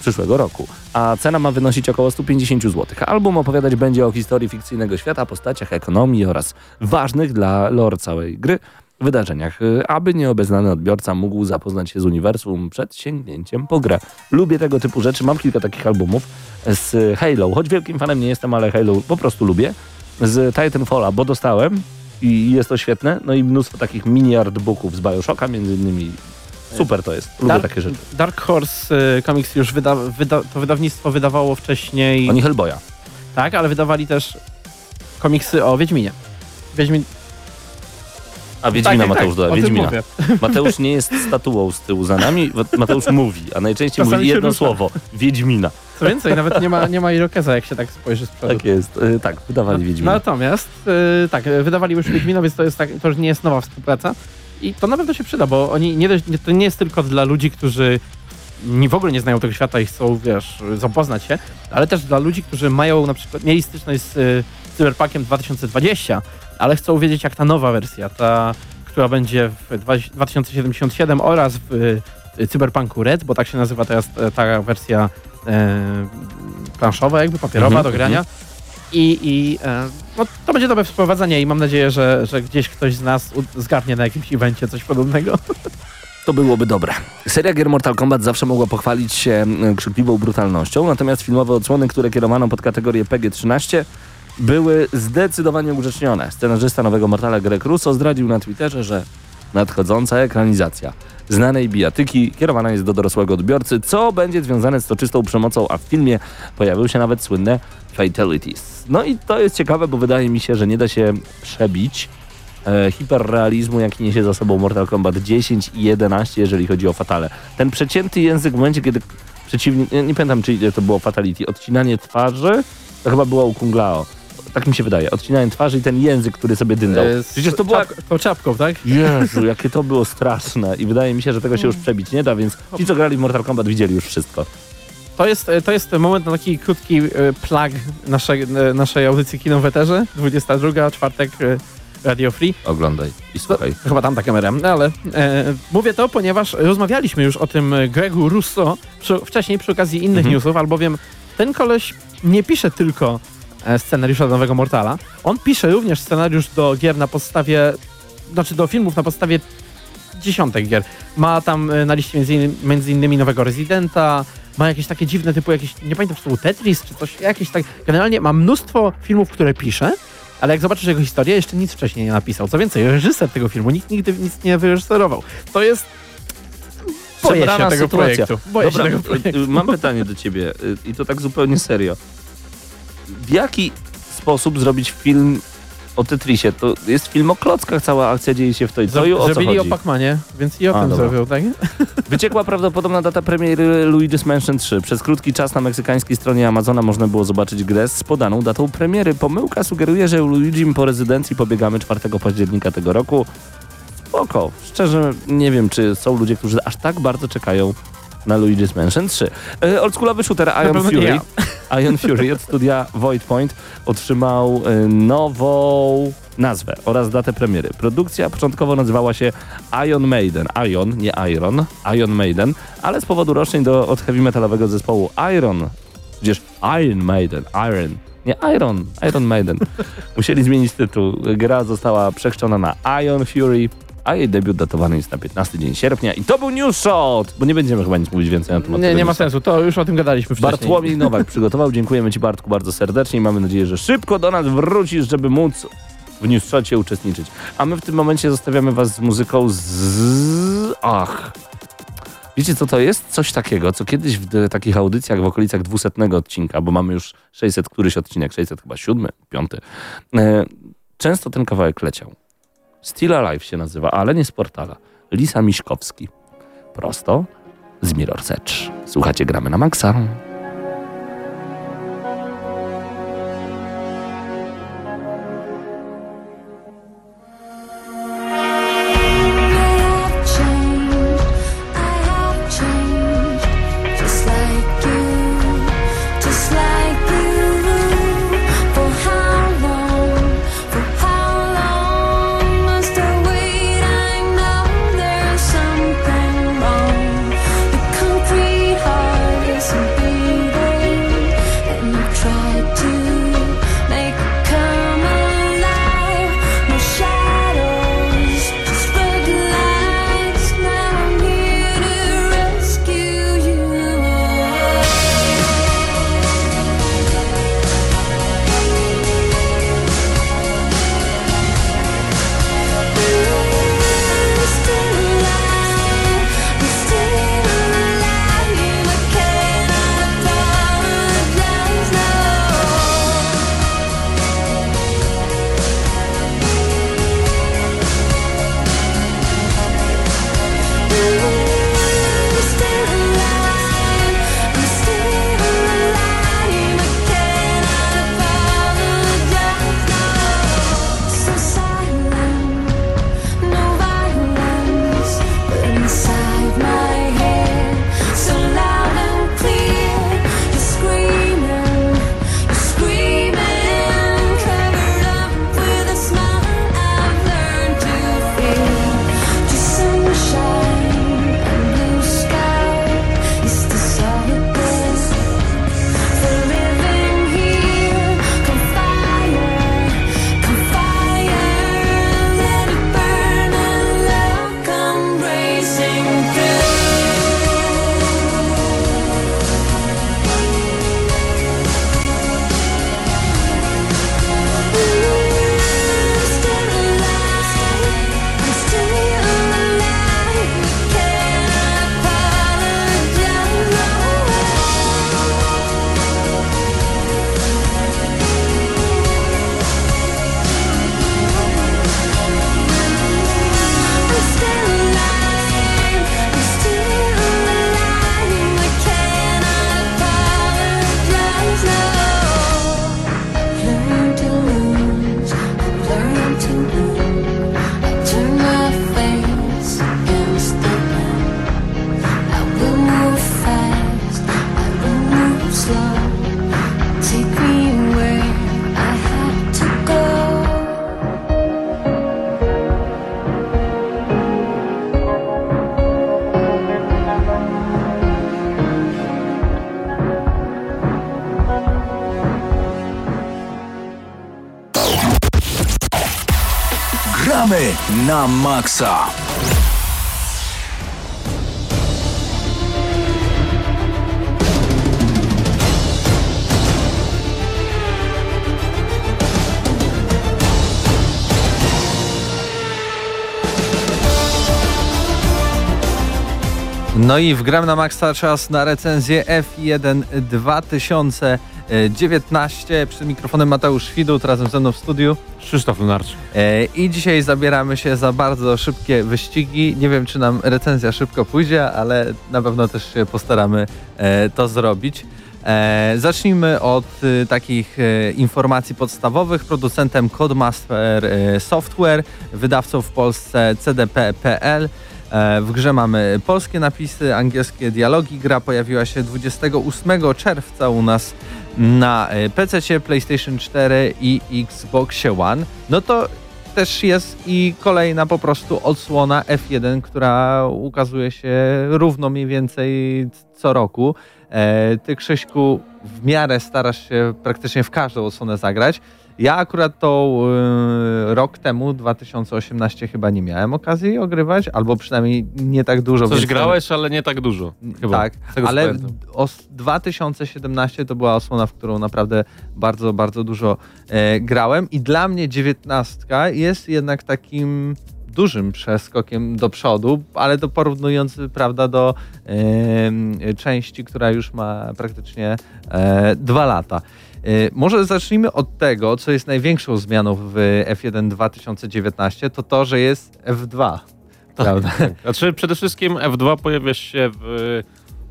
[0.00, 2.86] przyszłego roku, a cena ma wynosić około 150 zł.
[3.06, 8.58] Album opowiadać będzie o historii fikcyjnego świata, postaciach, ekonomii oraz ważnych dla lore całej gry
[9.00, 13.98] wydarzeniach, y, aby nieobeznany odbiorca mógł zapoznać się z uniwersum przed sięgnięciem po grę.
[14.30, 16.22] Lubię tego typu rzeczy, mam kilka takich albumów
[16.66, 19.74] z Halo, choć wielkim fanem nie jestem, ale Halo po prostu lubię.
[20.20, 21.82] Z Titanfalla, bo dostałem
[22.22, 26.12] i jest to świetne, no i mnóstwo takich mini artbooków z Bioshocka między innymi.
[26.76, 27.96] Super to jest, lubię Dark, takie rzeczy.
[28.12, 28.94] Dark Horse
[29.26, 32.74] Comics już wyda, wyda, to wydawnictwo wydawało wcześniej, Oni Hellboya.
[33.34, 34.38] tak, ale wydawali też
[35.18, 36.12] komiksy o Wiedźminie.
[36.76, 37.04] Wiedźmin...
[38.66, 39.54] A Wiedźmina tak, Mateusz tak, doda.
[39.54, 39.90] tym Wiedźmina.
[40.42, 44.52] Mateusz nie jest statuą z tyłu za nami, Mateusz mówi, a najczęściej Czasami mówi jedno
[44.54, 44.90] słowo.
[45.14, 45.70] Wiedźmina.
[46.00, 48.54] Co więcej, nawet nie ma, nie ma Irokeza, jak się tak spojrzy z przodu.
[48.54, 48.96] Tak jest.
[48.96, 50.12] Y, Tak, wydawali Wiedźmina.
[50.12, 50.68] Natomiast
[51.24, 54.14] y, tak, wydawali już Wiedźmina, więc to, jest tak, to już nie jest nowa współpraca.
[54.62, 56.08] I to na pewno się przyda, bo oni nie,
[56.44, 58.00] to nie jest tylko dla ludzi, którzy
[58.66, 61.38] nie, w ogóle nie znają tego świata i chcą, wiesz, zapoznać się,
[61.70, 64.44] ale też dla ludzi, którzy mają na przykład, mieli styczność z y,
[64.76, 66.22] Cyberpunkiem 2020,
[66.58, 71.72] ale chcą wiedzieć, jak ta nowa wersja, ta, która będzie w dwa- 2077 oraz w
[72.40, 75.10] y, Cyberpunku Red, bo tak się nazywa teraz e, ta wersja
[75.46, 75.78] e,
[76.78, 78.24] planszowa, jakby papierowa Mhm, do grania.
[78.92, 82.94] I, i e, no, to będzie dobre wprowadzenie i mam nadzieję, że, że gdzieś ktoś
[82.94, 85.38] z nas u- zgarnie na jakimś evencie coś podobnego.
[86.26, 86.92] To byłoby dobre.
[87.28, 92.10] Seria gier Mortal Kombat zawsze mogła pochwalić się mm, krzykliwą brutalnością, natomiast filmowe odsłony, które
[92.10, 93.84] kierowano pod kategorię PG-13
[94.38, 96.30] były zdecydowanie ugrzecznione.
[96.30, 99.04] Scenarzysta nowego Mortala Greg Russo zdradził na Twitterze, że
[99.54, 100.92] nadchodząca ekranizacja
[101.28, 105.82] znanej bijatyki kierowana jest do dorosłego odbiorcy, co będzie związane z toczystą przemocą, a w
[105.82, 106.18] filmie
[106.56, 107.60] pojawiły się nawet słynne
[107.92, 108.84] fatalities.
[108.88, 112.08] No i to jest ciekawe, bo wydaje mi się, że nie da się przebić
[112.66, 117.30] e, hiperrealizmu, jaki niesie za sobą Mortal Kombat 10 i 11, jeżeli chodzi o fatale.
[117.56, 119.00] Ten przecięty język w momencie, kiedy
[119.46, 122.64] przeciwnik, nie, nie pamiętam czy to było fatality, odcinanie twarzy,
[123.04, 124.06] to chyba było u Kung Lao.
[124.56, 125.10] Tak mi się wydaje.
[125.10, 127.04] Odcinanie twarzy i ten język, który sobie dyndał.
[127.04, 127.84] E, Przecież to była...
[127.84, 128.76] czap- tą czapką, tak?
[128.86, 130.76] Jezu, jakie to było straszne.
[130.76, 133.16] I wydaje mi się, że tego się już przebić nie da, więc ci, co grali
[133.16, 134.46] w Mortal Kombat, widzieli już wszystko.
[135.16, 137.08] To jest, to jest moment na taki krótki e,
[137.48, 137.72] plug
[138.06, 140.06] naszej, e, naszej audycji Kino w Eterze.
[140.16, 141.58] 22, czwartek, e,
[142.04, 142.54] Radio Free.
[142.64, 143.74] Oglądaj i słuchaj.
[143.84, 147.88] Chyba tam ta kamera, no ale e, mówię to, ponieważ rozmawialiśmy już o tym e,
[147.88, 150.32] Gregu Russo przy, wcześniej przy okazji innych Mhm.
[150.34, 150.98] newsów, albowiem
[151.38, 153.35] ten koleś nie pisze tylko e,
[153.78, 157.72] scenariusza do nowego Mortala, on pisze również scenariusz do gier na podstawie,
[158.32, 159.40] znaczy do filmów na podstawie
[160.20, 160.82] dziesiątek gier.
[161.16, 164.24] Ma tam e, na liście między, innymi- między innymi nowego Residenta,
[164.58, 167.50] ma jakieś takie dziwne typu jakieś, nie pamiętam czy to był Tetris czy coś, jakieś
[167.50, 169.92] tak, generalnie ma mnóstwo filmów, które pisze,
[170.40, 172.48] ale jak zobaczysz jego historię, jeszcze nic wcześniej nie napisał.
[172.48, 175.22] Co więcej, reżyser tego filmu, nikt nigdy nic nie wyreżyserował.
[175.52, 175.84] To jest...
[177.22, 178.26] Boję się tego sytuacja.
[178.26, 178.38] projektu.
[178.52, 179.42] Boję Dobra, się tego projektu.
[179.42, 181.96] y, mam pytanie do ciebie y, i to tak zupełnie serio.
[183.08, 183.72] W jaki
[184.16, 185.40] sposób zrobić film
[185.96, 186.52] o Tetrisie?
[186.52, 189.18] To jest film o klockach, cała akcja dzieje się w to i co i o
[189.18, 189.70] co Zrobili o chodzi?
[189.70, 191.08] Pacmanie, więc i o A, tym dobra.
[191.08, 191.42] zrobił, tak?
[192.10, 194.80] Wyciekła prawdopodobna data premiery Luigi's Mansion 3.
[194.80, 199.14] Przez krótki czas na meksykańskiej stronie Amazona można było zobaczyć grę z podaną datą premiery.
[199.14, 203.26] Pomyłka sugeruje, że Luigi po rezydencji pobiegamy 4 października tego roku.
[204.08, 204.50] Spoko.
[204.64, 207.74] Szczerze nie wiem, czy są ludzie, którzy aż tak bardzo czekają
[208.26, 209.30] na Luigi's Mansion 3.
[209.62, 211.20] E, oldschoolowy shooter nie Fury.
[211.82, 213.54] Ion Fury od studia Void Point
[213.86, 217.70] otrzymał e, nową nazwę oraz datę premiery.
[217.78, 219.32] Produkcja początkowo nazywała się
[219.86, 220.46] Iron Maiden.
[220.68, 221.64] Ion, nie Iron.
[221.94, 225.68] Iron Maiden, ale z powodu roszczeń do, od heavy metalowego zespołu Iron,
[226.16, 226.42] przecież
[226.84, 229.58] Iron Maiden, Iron, nie Iron, Iron Maiden,
[230.16, 231.18] musieli zmienić tytuł.
[231.36, 233.68] Gra została przechrzczona na Ion Fury,
[234.06, 237.46] a jej debiut datowany jest na 15 dzień sierpnia i to był News Shot, bo
[237.46, 239.84] nie będziemy chyba nic mówić więcej na temat Nie, nie ma sensu, to już o
[239.84, 240.52] tym gadaliśmy wcześniej.
[240.52, 241.72] Bartłomiej Nowak przygotował.
[241.72, 245.66] Dziękujemy Ci Bartku bardzo serdecznie i mamy nadzieję, że szybko do nas wrócisz, żeby móc
[246.20, 247.26] w Newsshocie uczestniczyć.
[247.58, 250.74] A my w tym momencie zostawiamy Was z muzyką z...
[250.82, 251.32] Ach...
[252.36, 253.04] Wiecie co to jest?
[253.08, 257.68] Coś takiego, co kiedyś w takich audycjach w okolicach 200 odcinka, bo mamy już 600
[257.68, 259.50] któryś odcinek, 600 chyba 7, 5.
[260.16, 260.44] E,
[260.96, 262.14] często ten kawałek leciał.
[262.86, 264.76] Still Alive się nazywa, ale nie z portala.
[265.12, 266.08] Lisa Miśkowski.
[266.74, 267.24] Prosto
[267.82, 268.70] z Mirror's Edge.
[268.84, 269.94] Słuchacie, gramy na maksa.
[458.28, 459.06] Na!
[476.96, 480.02] No i w Gram na Maxa czas na recenzję F1
[481.66, 482.86] 2019.
[482.86, 485.16] Przed mikrofonem Mateusz Widut, razem ze mną w studiu.
[485.40, 486.16] Krzysztof Lunarczyk.
[486.34, 489.76] E, I dzisiaj zabieramy się za bardzo szybkie wyścigi.
[489.76, 494.48] Nie wiem, czy nam recenzja szybko pójdzie, ale na pewno też się postaramy e, to
[494.48, 495.06] zrobić.
[495.44, 496.84] E, zacznijmy od
[497.28, 497.78] takich
[498.16, 499.44] informacji podstawowych.
[499.44, 504.68] Producentem Codemaster Software, wydawcą w Polsce CDP.pl.
[505.40, 508.18] W grze mamy polskie napisy, angielskie dialogi.
[508.18, 511.14] Gra pojawiła się 28 czerwca u nas
[511.58, 515.46] na e, PC, PlayStation 4 i Xbox One.
[515.70, 516.08] No to
[516.54, 521.28] też jest i kolejna po prostu odsłona F1, która ukazuje się
[521.68, 523.94] równo mniej więcej co roku.
[524.30, 528.80] E, ty, Krzyśku, w miarę starasz się praktycznie w każdą odsłonę zagrać.
[529.18, 530.22] Ja akurat to
[531.10, 536.08] e, rok temu, 2018, chyba nie miałem okazji ogrywać, albo przynajmniej nie tak dużo.
[536.08, 537.52] Coś grałeś, ale nie tak dużo.
[537.80, 537.98] Chyba.
[537.98, 538.12] tak,
[538.46, 538.90] ale pamiętam.
[539.12, 542.24] os 2017 to była osłona, w którą naprawdę
[542.56, 543.56] bardzo, bardzo dużo
[543.88, 547.74] e, grałem i dla mnie 19 jest jednak takim
[548.16, 551.94] dużym przeskokiem do przodu, ale to porównując, prawda, do
[552.26, 555.36] e, części, która już ma praktycznie
[555.70, 556.82] e, dwa lata.
[557.26, 560.34] E, Może zacznijmy od tego, co jest największą zmianą w
[560.66, 563.78] F1 2019, to to, że jest F2.
[564.36, 564.72] Prawda?
[565.02, 567.62] Znaczy przede wszystkim F2 pojawia się w...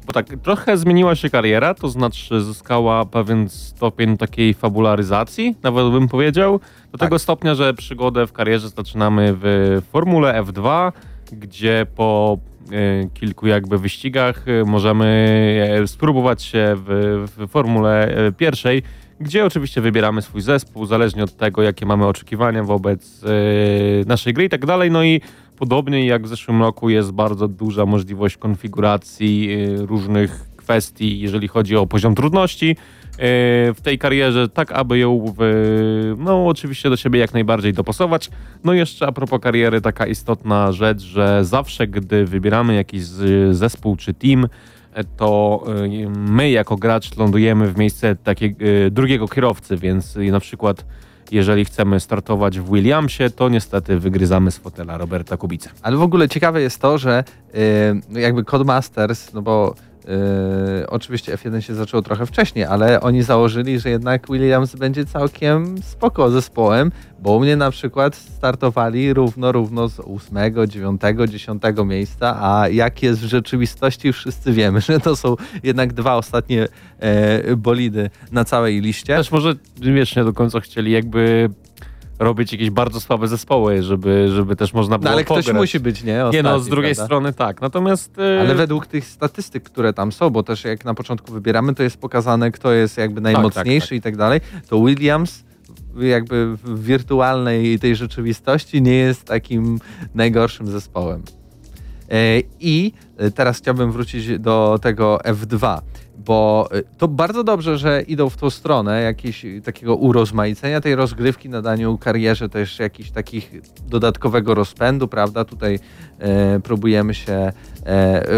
[0.08, 6.08] Bo tak, trochę zmieniła się kariera, to znaczy zyskała pewien stopień takiej fabularyzacji, nawet bym
[6.08, 6.60] powiedział,
[6.92, 10.92] do tego stopnia, że przygodę w karierze zaczynamy w Formule F2,
[11.32, 12.38] gdzie po
[12.72, 18.84] e, kilku jakby wyścigach e, możemy spróbować się w, w Formule pierwszej,
[19.20, 23.28] gdzie oczywiście wybieramy swój zespół, zależnie od tego, jakie mamy oczekiwania wobec e,
[24.06, 24.92] naszej gry i tak dalej.
[24.92, 25.22] No i
[25.58, 31.76] podobnie jak w zeszłym roku jest bardzo duża możliwość konfiguracji e, różnych kwestii, jeżeli chodzi
[31.76, 32.76] o poziom trudności e,
[33.74, 38.30] w tej karierze, tak aby ją w, no oczywiście do siebie jak najbardziej dopasować.
[38.64, 43.04] No jeszcze a propos kariery, taka istotna rzecz, że zawsze gdy wybieramy jakiś
[43.52, 44.48] zespół czy team,
[45.04, 50.40] to e, my jako gracz lądujemy w miejsce takiego e, drugiego kierowcy, więc e, na
[50.40, 50.86] przykład
[51.32, 55.70] jeżeli chcemy startować w Williamsie, to niestety wygryzamy z fotela Roberta Kubica.
[55.82, 57.24] Ale w ogóle ciekawe jest to, że
[58.10, 59.76] no jakby Codemasters, no bo
[60.08, 65.82] yy, oczywiście F1 się zaczął trochę wcześniej, ale oni założyli, że jednak Williams będzie całkiem
[65.82, 72.38] spoko zespołem, bo u mnie na przykład startowali równo, równo z 8, 9, 10 miejsca,
[72.42, 76.68] a jak jest w rzeczywistości wszyscy wiemy, że to są jednak dwa ostatnie
[77.00, 79.16] e, bolidy na całej liście.
[79.16, 81.50] Też może wiesz, nie do końca chcieli jakby
[82.20, 85.62] robić jakieś bardzo słabe zespoły, żeby, żeby też można było No ale ktoś pograć.
[85.62, 86.14] musi być, nie?
[86.14, 87.06] Nie no, Ostatni, z drugiej prawda?
[87.06, 87.62] strony tak.
[87.62, 91.76] Natomiast e, Ale według tych statystyk, które tam są, bo też jak na początku wybieramy,
[91.76, 95.44] to jest pokazane, kto jest jakby najmocniejszy tak, i tak dalej, to Williams
[96.00, 99.80] jakby w wirtualnej tej rzeczywistości nie jest takim
[100.16, 101.22] najgorszym zespołem.
[102.12, 102.94] E, I
[103.36, 105.82] teraz chciałbym wrócić do tego F2,
[106.18, 111.50] bo e, to bardzo dobrze, że idą w tą stronę jakiegoś takiego urozmaicenia tej rozgrywki,
[111.50, 113.52] nadaniu karierze też jakichś takich
[113.88, 115.46] dodatkowego rozpędu, prawda?
[115.46, 115.80] Tutaj
[116.20, 117.52] e, próbujemy się e,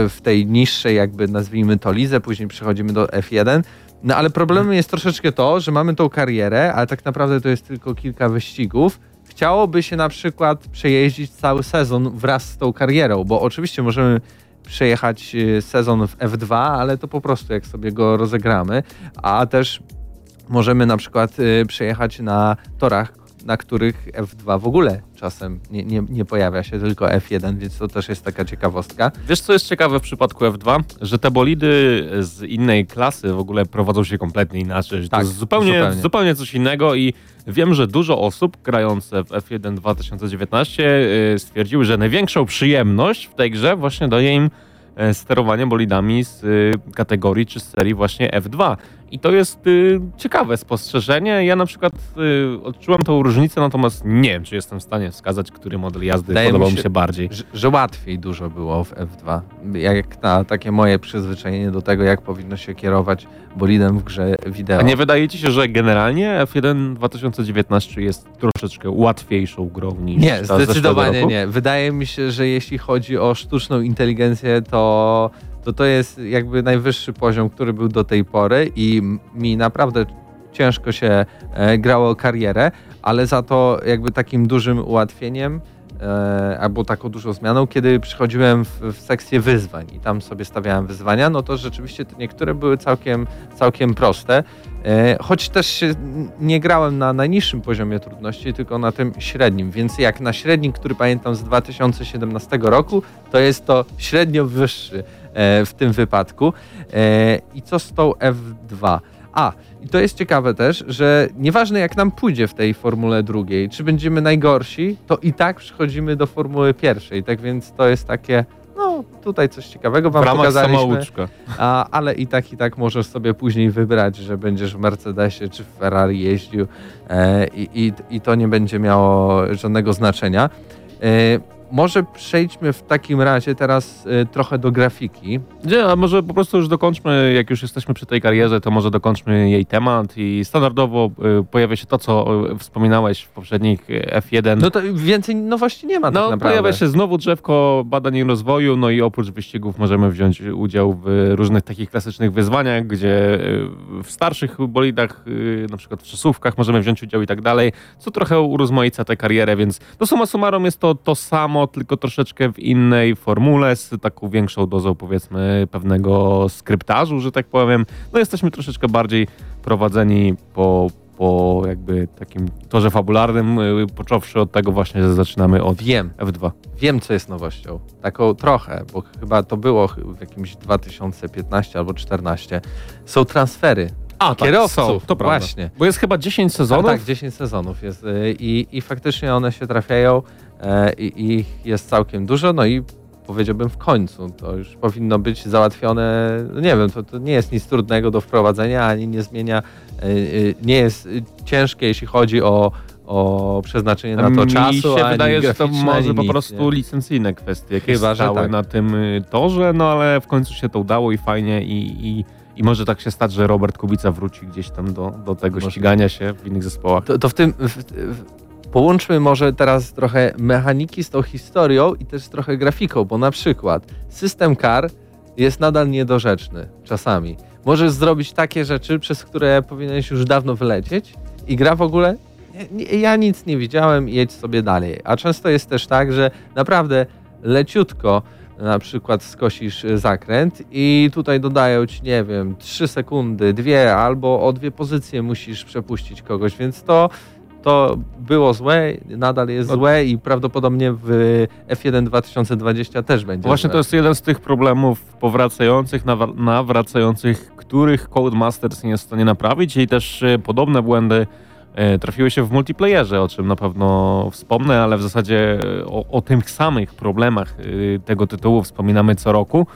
[0.09, 3.63] w tej niższej jakby nazwijmy to lidze, później przechodzimy do F1.
[4.03, 7.67] No ale problemem jest troszeczkę to, że mamy tą karierę, ale tak naprawdę to jest
[7.67, 8.99] tylko kilka wyścigów.
[9.29, 14.21] Chciałoby się na przykład przejeździć cały sezon wraz z tą karierą, bo oczywiście możemy
[14.63, 18.83] przejechać e, sezon w F2, ale to po prostu jak sobie go rozegramy,
[19.23, 19.83] a też
[20.49, 23.13] możemy na przykład y, przejechać na torach,
[23.45, 27.87] na których F2 w ogóle czasem nie, nie, nie pojawia się, tylko F1, więc to
[27.87, 29.11] też jest taka ciekawostka.
[29.27, 30.83] Wiesz, co jest ciekawe w przypadku F2?
[31.01, 35.09] Że te bolidy z innej klasy w ogóle prowadzą się kompletnie inaczej.
[35.09, 36.01] Tak, to jest zupełnie, zupełnie.
[36.01, 36.35] zupełnie.
[36.35, 37.13] coś innego i
[37.47, 40.83] wiem, że dużo osób grające w F1 2019
[41.35, 44.49] y, stwierdziły, że największą przyjemność w tej grze właśnie daje im
[44.95, 48.77] e, sterowanie bolidami z y, kategorii czy z serii właśnie F2.
[49.11, 51.45] I to jest y, ciekawe spostrzeżenie.
[51.45, 55.51] Ja na przykład y, odczułem tą różnicę, natomiast nie wiem, czy jestem w stanie wskazać,
[55.51, 57.29] który model jazdy Wydaje mi podobał mi się- bardziej.
[57.31, 59.39] że, że łatwiej dużo było w F2.
[59.73, 64.79] Jak na takie moje przyzwyczajenie do tego, jak powinno się kierować bolidem w grze wideo.
[64.79, 70.39] A nie wydaje ci się, że generalnie F1 2019 jest troszeczkę łatwiejszą grą niż Nie,
[70.45, 71.47] zdecydowanie nie.
[71.47, 75.29] Wydaje mi się, że jeśli chodzi o sztuczną inteligencję, to
[75.67, 79.01] to, to jest jakby najwyższy poziom, który był do tej pory i
[79.35, 80.05] mi naprawdę
[80.51, 85.61] ciężko się e, grało karierę, ale za to jakby takim dużym ułatwieniem
[86.01, 90.87] e, albo taką dużą zmianą, kiedy przychodziłem w, w sekcję wyzwań i tam sobie stawiałem
[90.87, 94.43] wyzwania, no to rzeczywiście niektóre były całkiem, całkiem proste.
[94.85, 95.83] E, Choć też
[96.39, 100.95] nie grałem na najniższym poziomie trudności, tylko na tym średnim, więc jak na średnim, który
[100.95, 105.03] pamiętam z 2017 roku, to jest to średnio wyższy
[105.65, 106.53] w tym wypadku.
[106.93, 108.99] E, I co z tą F2?
[109.33, 113.69] A, i to jest ciekawe też, że nieważne jak nam pójdzie w tej formule drugiej,
[113.69, 117.23] czy będziemy najgorsi, to i tak przechodzimy do formuły pierwszej.
[117.23, 118.45] Tak więc to jest takie,
[118.77, 120.81] no tutaj coś ciekawego W wam ramach pokazaliśmy.
[120.81, 121.27] samouczka.
[121.57, 125.63] A, ale i tak, i tak możesz sobie później wybrać, że będziesz w Mercedesie czy
[125.63, 126.67] w Ferrari jeździł
[127.09, 130.49] e, i, i, i to nie będzie miało żadnego znaczenia.
[131.03, 135.39] E, może przejdźmy w takim razie teraz e, trochę do grafiki.
[135.65, 138.91] Nie, a może po prostu już dokończmy, jak już jesteśmy przy tej karierze, to może
[138.91, 144.07] dokończmy jej temat i standardowo y, pojawia się to, co y, wspominałeś w poprzednich y,
[144.15, 144.57] F1.
[144.61, 146.45] No to więcej nowości nie ma tak No, naprawdę.
[146.45, 151.31] pojawia się znowu drzewko badań i rozwoju, no i oprócz wyścigów możemy wziąć udział w
[151.35, 153.33] różnych takich klasycznych wyzwaniach, gdzie
[153.99, 157.71] y, w starszych bolidach, y, na przykład w czasówkach możemy wziąć udział i tak dalej,
[157.99, 162.53] co trochę urozmaica tę karierę, więc no summa summarum jest to to samo, tylko troszeczkę
[162.53, 167.85] w innej formule, z taką większą dozą powiedzmy pewnego skryptażu, że tak powiem.
[168.13, 169.27] No jesteśmy troszeczkę bardziej
[169.61, 175.81] prowadzeni po po jakby takim torze fabularnym, y, począwszy od tego właśnie, że zaczynamy od
[175.81, 176.51] Wiem, F2.
[176.79, 177.79] wiem co jest nowością.
[178.01, 182.61] Taką trochę, bo chyba to było w jakimś 2015 albo 2014.
[183.05, 184.73] Są transfery A, kierowców.
[184.73, 185.39] są, to prawda.
[185.39, 185.69] Właśnie.
[185.77, 186.85] Bo jest chyba 10 sezonów.
[186.85, 190.21] Tak, 10 sezonów jest y, i, i faktycznie one się trafiają
[190.61, 192.83] e, i ich jest całkiem dużo, no i
[193.27, 197.51] powiedziałbym w końcu, to już powinno być załatwione, no nie wiem, to, to nie jest
[197.51, 199.63] nic trudnego do wprowadzenia, ani nie zmienia,
[200.03, 202.71] y, y, nie jest y, ciężkie, jeśli chodzi o,
[203.05, 206.71] o przeznaczenie na to Mi czasu, się ani wydaje, że to może po prostu nie?
[206.71, 208.51] licencyjne kwestie, jakieś Chyba, stały tak.
[208.51, 208.95] na tym
[209.29, 212.25] torze, no ale w końcu się to udało i fajnie i, i,
[212.57, 215.71] i może tak się stać, że Robert Kubica wróci gdzieś tam do, do tego Może.
[215.71, 217.05] ścigania się w innych zespołach.
[217.05, 217.53] To, to w tym.
[217.59, 218.23] W, w,
[218.71, 223.85] połączmy może teraz trochę mechaniki z tą historią i też trochę grafiką, bo na przykład
[224.09, 224.89] system car
[225.37, 227.37] jest nadal niedorzeczny czasami.
[227.65, 231.13] Możesz zrobić takie rzeczy, przez które powinieneś już dawno wylecieć
[231.47, 232.15] i gra w ogóle.
[232.91, 234.99] Ja nic nie widziałem, jedź sobie dalej.
[235.03, 237.05] A często jest też tak, że naprawdę
[237.43, 238.21] leciutko
[238.59, 244.41] na przykład skosisz y, zakręt i tutaj dodają ci, nie wiem, 3 sekundy, dwie albo
[244.47, 247.09] o dwie pozycje musisz przepuścić kogoś, więc to,
[247.63, 253.67] to było złe, nadal jest No- złe i prawdopodobnie w F1 2020 też będzie Właśnie
[253.67, 253.71] złe.
[253.71, 256.03] to jest jeden z tych problemów powracających,
[256.35, 261.27] nawracających, których Codemasters nie jest w stanie naprawić i też e, podobne błędy
[262.01, 266.21] trafiły się w multiplayerze, o czym na pewno wspomnę, ale w zasadzie e, o, o
[266.21, 269.67] tych samych problemach e, tego tytułu wspominamy co roku.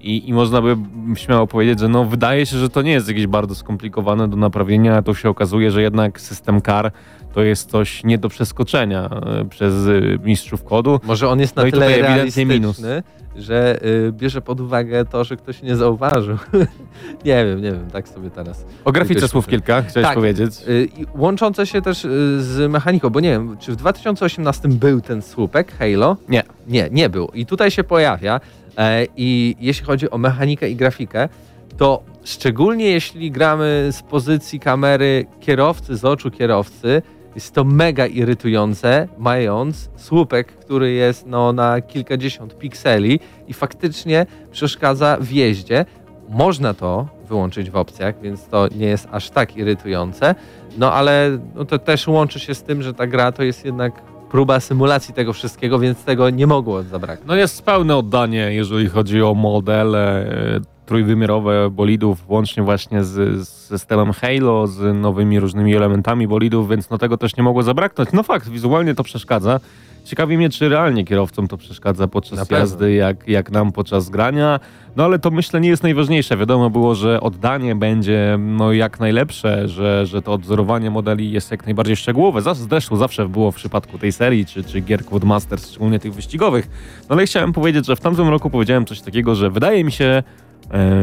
[0.00, 0.76] I, I można by
[1.14, 4.96] śmiało powiedzieć, że no wydaje się, że to nie jest jakieś bardzo skomplikowane do naprawienia,
[4.96, 6.92] a to się okazuje, że jednak system CAR
[7.34, 11.00] to jest coś nie do przeskoczenia e, przez e, mistrzów kodu.
[11.04, 13.02] Może on jest na No i tyle realistyczny,
[13.38, 16.36] że y, bierze pod uwagę to, że ktoś nie zauważył.
[17.24, 18.64] nie wiem, nie wiem, tak sobie teraz.
[18.84, 20.14] O grafice słów kilka, chciałeś Tak.
[20.14, 20.54] powiedzieć.
[20.68, 25.22] Y, łączące się też y, z mechaniką, bo nie wiem, czy w 2018 był ten
[25.22, 26.16] słupek Halo?
[26.28, 26.42] Nie.
[26.66, 27.28] Nie, nie był.
[27.34, 28.40] I tutaj się pojawia.
[28.78, 31.28] E, I jeśli chodzi o mechanikę i grafikę,
[31.76, 37.02] to szczególnie jeśli gramy z pozycji kamery kierowcy, z oczu kierowcy,
[37.34, 45.16] jest to mega irytujące, mając słupek, który jest no, na kilkadziesiąt pikseli i faktycznie przeszkadza
[45.20, 45.84] w jeździe.
[46.28, 50.34] Można to wyłączyć w opcjach, więc to nie jest aż tak irytujące.
[50.78, 54.02] No ale no, to też łączy się z tym, że ta gra to jest jednak
[54.30, 57.28] próba symulacji tego wszystkiego, więc tego nie mogło zabraknąć.
[57.28, 60.26] No jest pełne oddanie, jeżeli chodzi o modele
[60.56, 66.90] e, trójwymiarowe bolidów, łącznie właśnie z, z systemem Halo, z nowymi różnymi elementami bolidów, więc
[66.90, 68.08] no tego też nie mogło zabraknąć.
[68.12, 69.60] No fakt, wizualnie to przeszkadza.
[70.08, 74.60] Ciekawi mnie, czy realnie kierowcom to przeszkadza podczas jazdy, jak, jak nam podczas grania.
[74.96, 76.36] No ale to myślę nie jest najważniejsze.
[76.36, 81.64] Wiadomo było, że oddanie będzie no, jak najlepsze, że, że to odzorowanie modeli jest jak
[81.64, 82.54] najbardziej szczegółowe.
[82.54, 86.68] Zresztą zawsze było w przypadku tej serii, czy, czy gier Codemasters, szczególnie tych wyścigowych.
[87.08, 90.22] No ale chciałem powiedzieć, że w tamtym roku powiedziałem coś takiego, że wydaje mi się,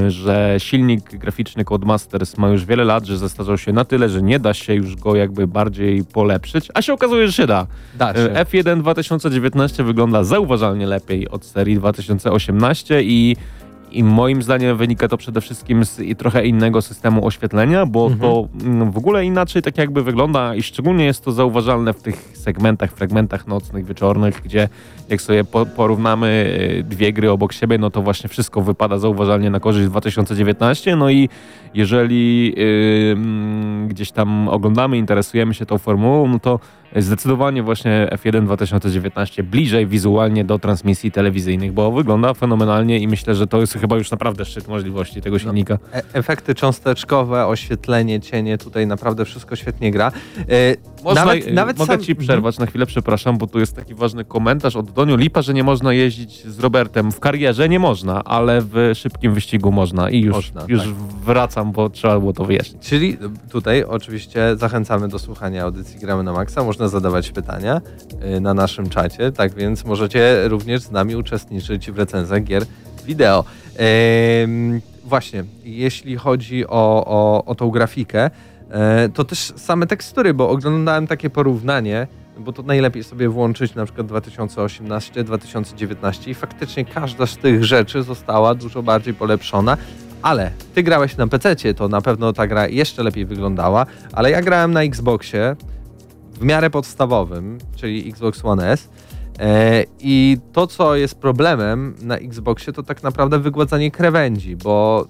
[0.07, 4.39] że silnik graficzny Codemasters ma już wiele lat, że zestarzał się na tyle, że nie
[4.39, 7.67] da się już go jakby bardziej polepszyć, a się okazuje, że się da.
[7.95, 8.19] Da się.
[8.19, 13.35] E, F1 2019 wygląda zauważalnie lepiej od serii 2018 i,
[13.95, 18.47] i moim zdaniem wynika to przede wszystkim z i trochę innego systemu oświetlenia, bo to
[18.63, 22.91] mm, w ogóle inaczej tak jakby wygląda i szczególnie jest to zauważalne w tych segmentach,
[22.91, 24.69] fragmentach nocnych, wieczornych, gdzie
[25.09, 29.49] jak sobie po, porównamy e, dwie gry obok siebie, no to właśnie wszystko wypada zauważalnie
[29.49, 31.29] na korzyść 2019, no i
[31.73, 36.59] jeżeli y, mm, gdzieś tam oglądamy, interesujemy się tą formułą, no to
[37.01, 43.47] zdecydowanie właśnie F1 2019 bliżej wizualnie do transmisji telewizyjnych, bo wygląda fenomenalnie i myślę, że
[43.47, 45.77] to jest chyba już naprawdę szczyt możliwości tego silnika.
[45.93, 50.11] E- efekty cząsteczkowe, oświetlenie, cienie, tutaj naprawdę wszystko świetnie gra.
[50.37, 50.43] E,
[51.03, 52.03] Można, nawet, nawet mogę sam...
[52.03, 55.53] ci przerwać na chwilę, przepraszam, bo tu jest taki ważny komentarz od Doniu Lipa, że
[55.53, 57.11] nie można jeździć z Robertem.
[57.11, 60.89] W karierze nie można, ale w szybkim wyścigu można i już, Można, już tak.
[61.25, 62.83] wracam, bo trzeba było to wyjaśnić.
[62.83, 63.17] Czyli
[63.51, 66.63] tutaj oczywiście zachęcamy do słuchania audycji Gramy na Maxa.
[66.63, 67.81] Można zadawać pytania
[68.37, 72.65] y, na naszym czacie, tak więc możecie również z nami uczestniczyć w recenzjach gier
[73.05, 73.45] wideo.
[75.05, 78.29] Właśnie, jeśli chodzi o, o, o tą grafikę,
[78.69, 82.07] e, to też same tekstury, bo oglądałem takie porównanie,
[82.37, 88.03] bo to najlepiej sobie włączyć na przykład 2018, 2019 i faktycznie każda z tych rzeczy
[88.03, 89.77] została dużo bardziej polepszona,
[90.21, 94.41] ale ty grałeś na PC, to na pewno ta gra jeszcze lepiej wyglądała, ale ja
[94.41, 95.55] grałem na Xboxie
[96.39, 98.89] w miarę podstawowym, czyli Xbox One S.
[99.39, 105.05] E, I to, co jest problemem na Xboxie, to tak naprawdę wygładzanie krawędzi, bo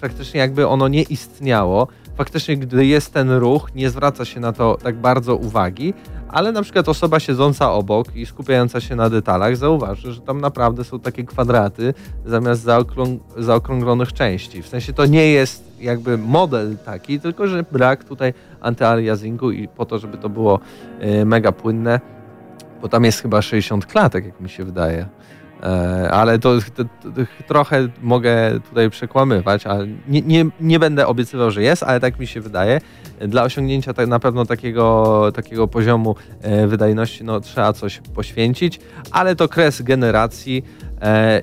[0.00, 1.88] praktycznie jakby ono nie istniało.
[2.16, 5.94] Faktycznie, gdy jest ten ruch, nie zwraca się na to tak bardzo uwagi,
[6.28, 10.84] ale na przykład osoba siedząca obok i skupiająca się na detalach zauważy, że tam naprawdę
[10.84, 11.94] są takie kwadraty
[12.26, 14.62] zamiast zaokrąg- zaokrąglonych części.
[14.62, 19.86] W sensie to nie jest jakby model taki, tylko że brak tutaj antyaliasingu i po
[19.86, 20.60] to, żeby to było
[21.00, 22.00] e, mega płynne,
[22.82, 25.06] bo tam jest chyba 60 klatek, jak mi się wydaje.
[25.62, 27.10] E, ale to, to, to
[27.48, 32.26] trochę mogę tutaj przekłamywać, ale nie, nie, nie będę obiecywał, że jest, ale tak mi
[32.26, 32.80] się wydaje.
[33.28, 39.36] Dla osiągnięcia tak, na pewno takiego, takiego poziomu e, wydajności no, trzeba coś poświęcić, ale
[39.36, 40.64] to kres generacji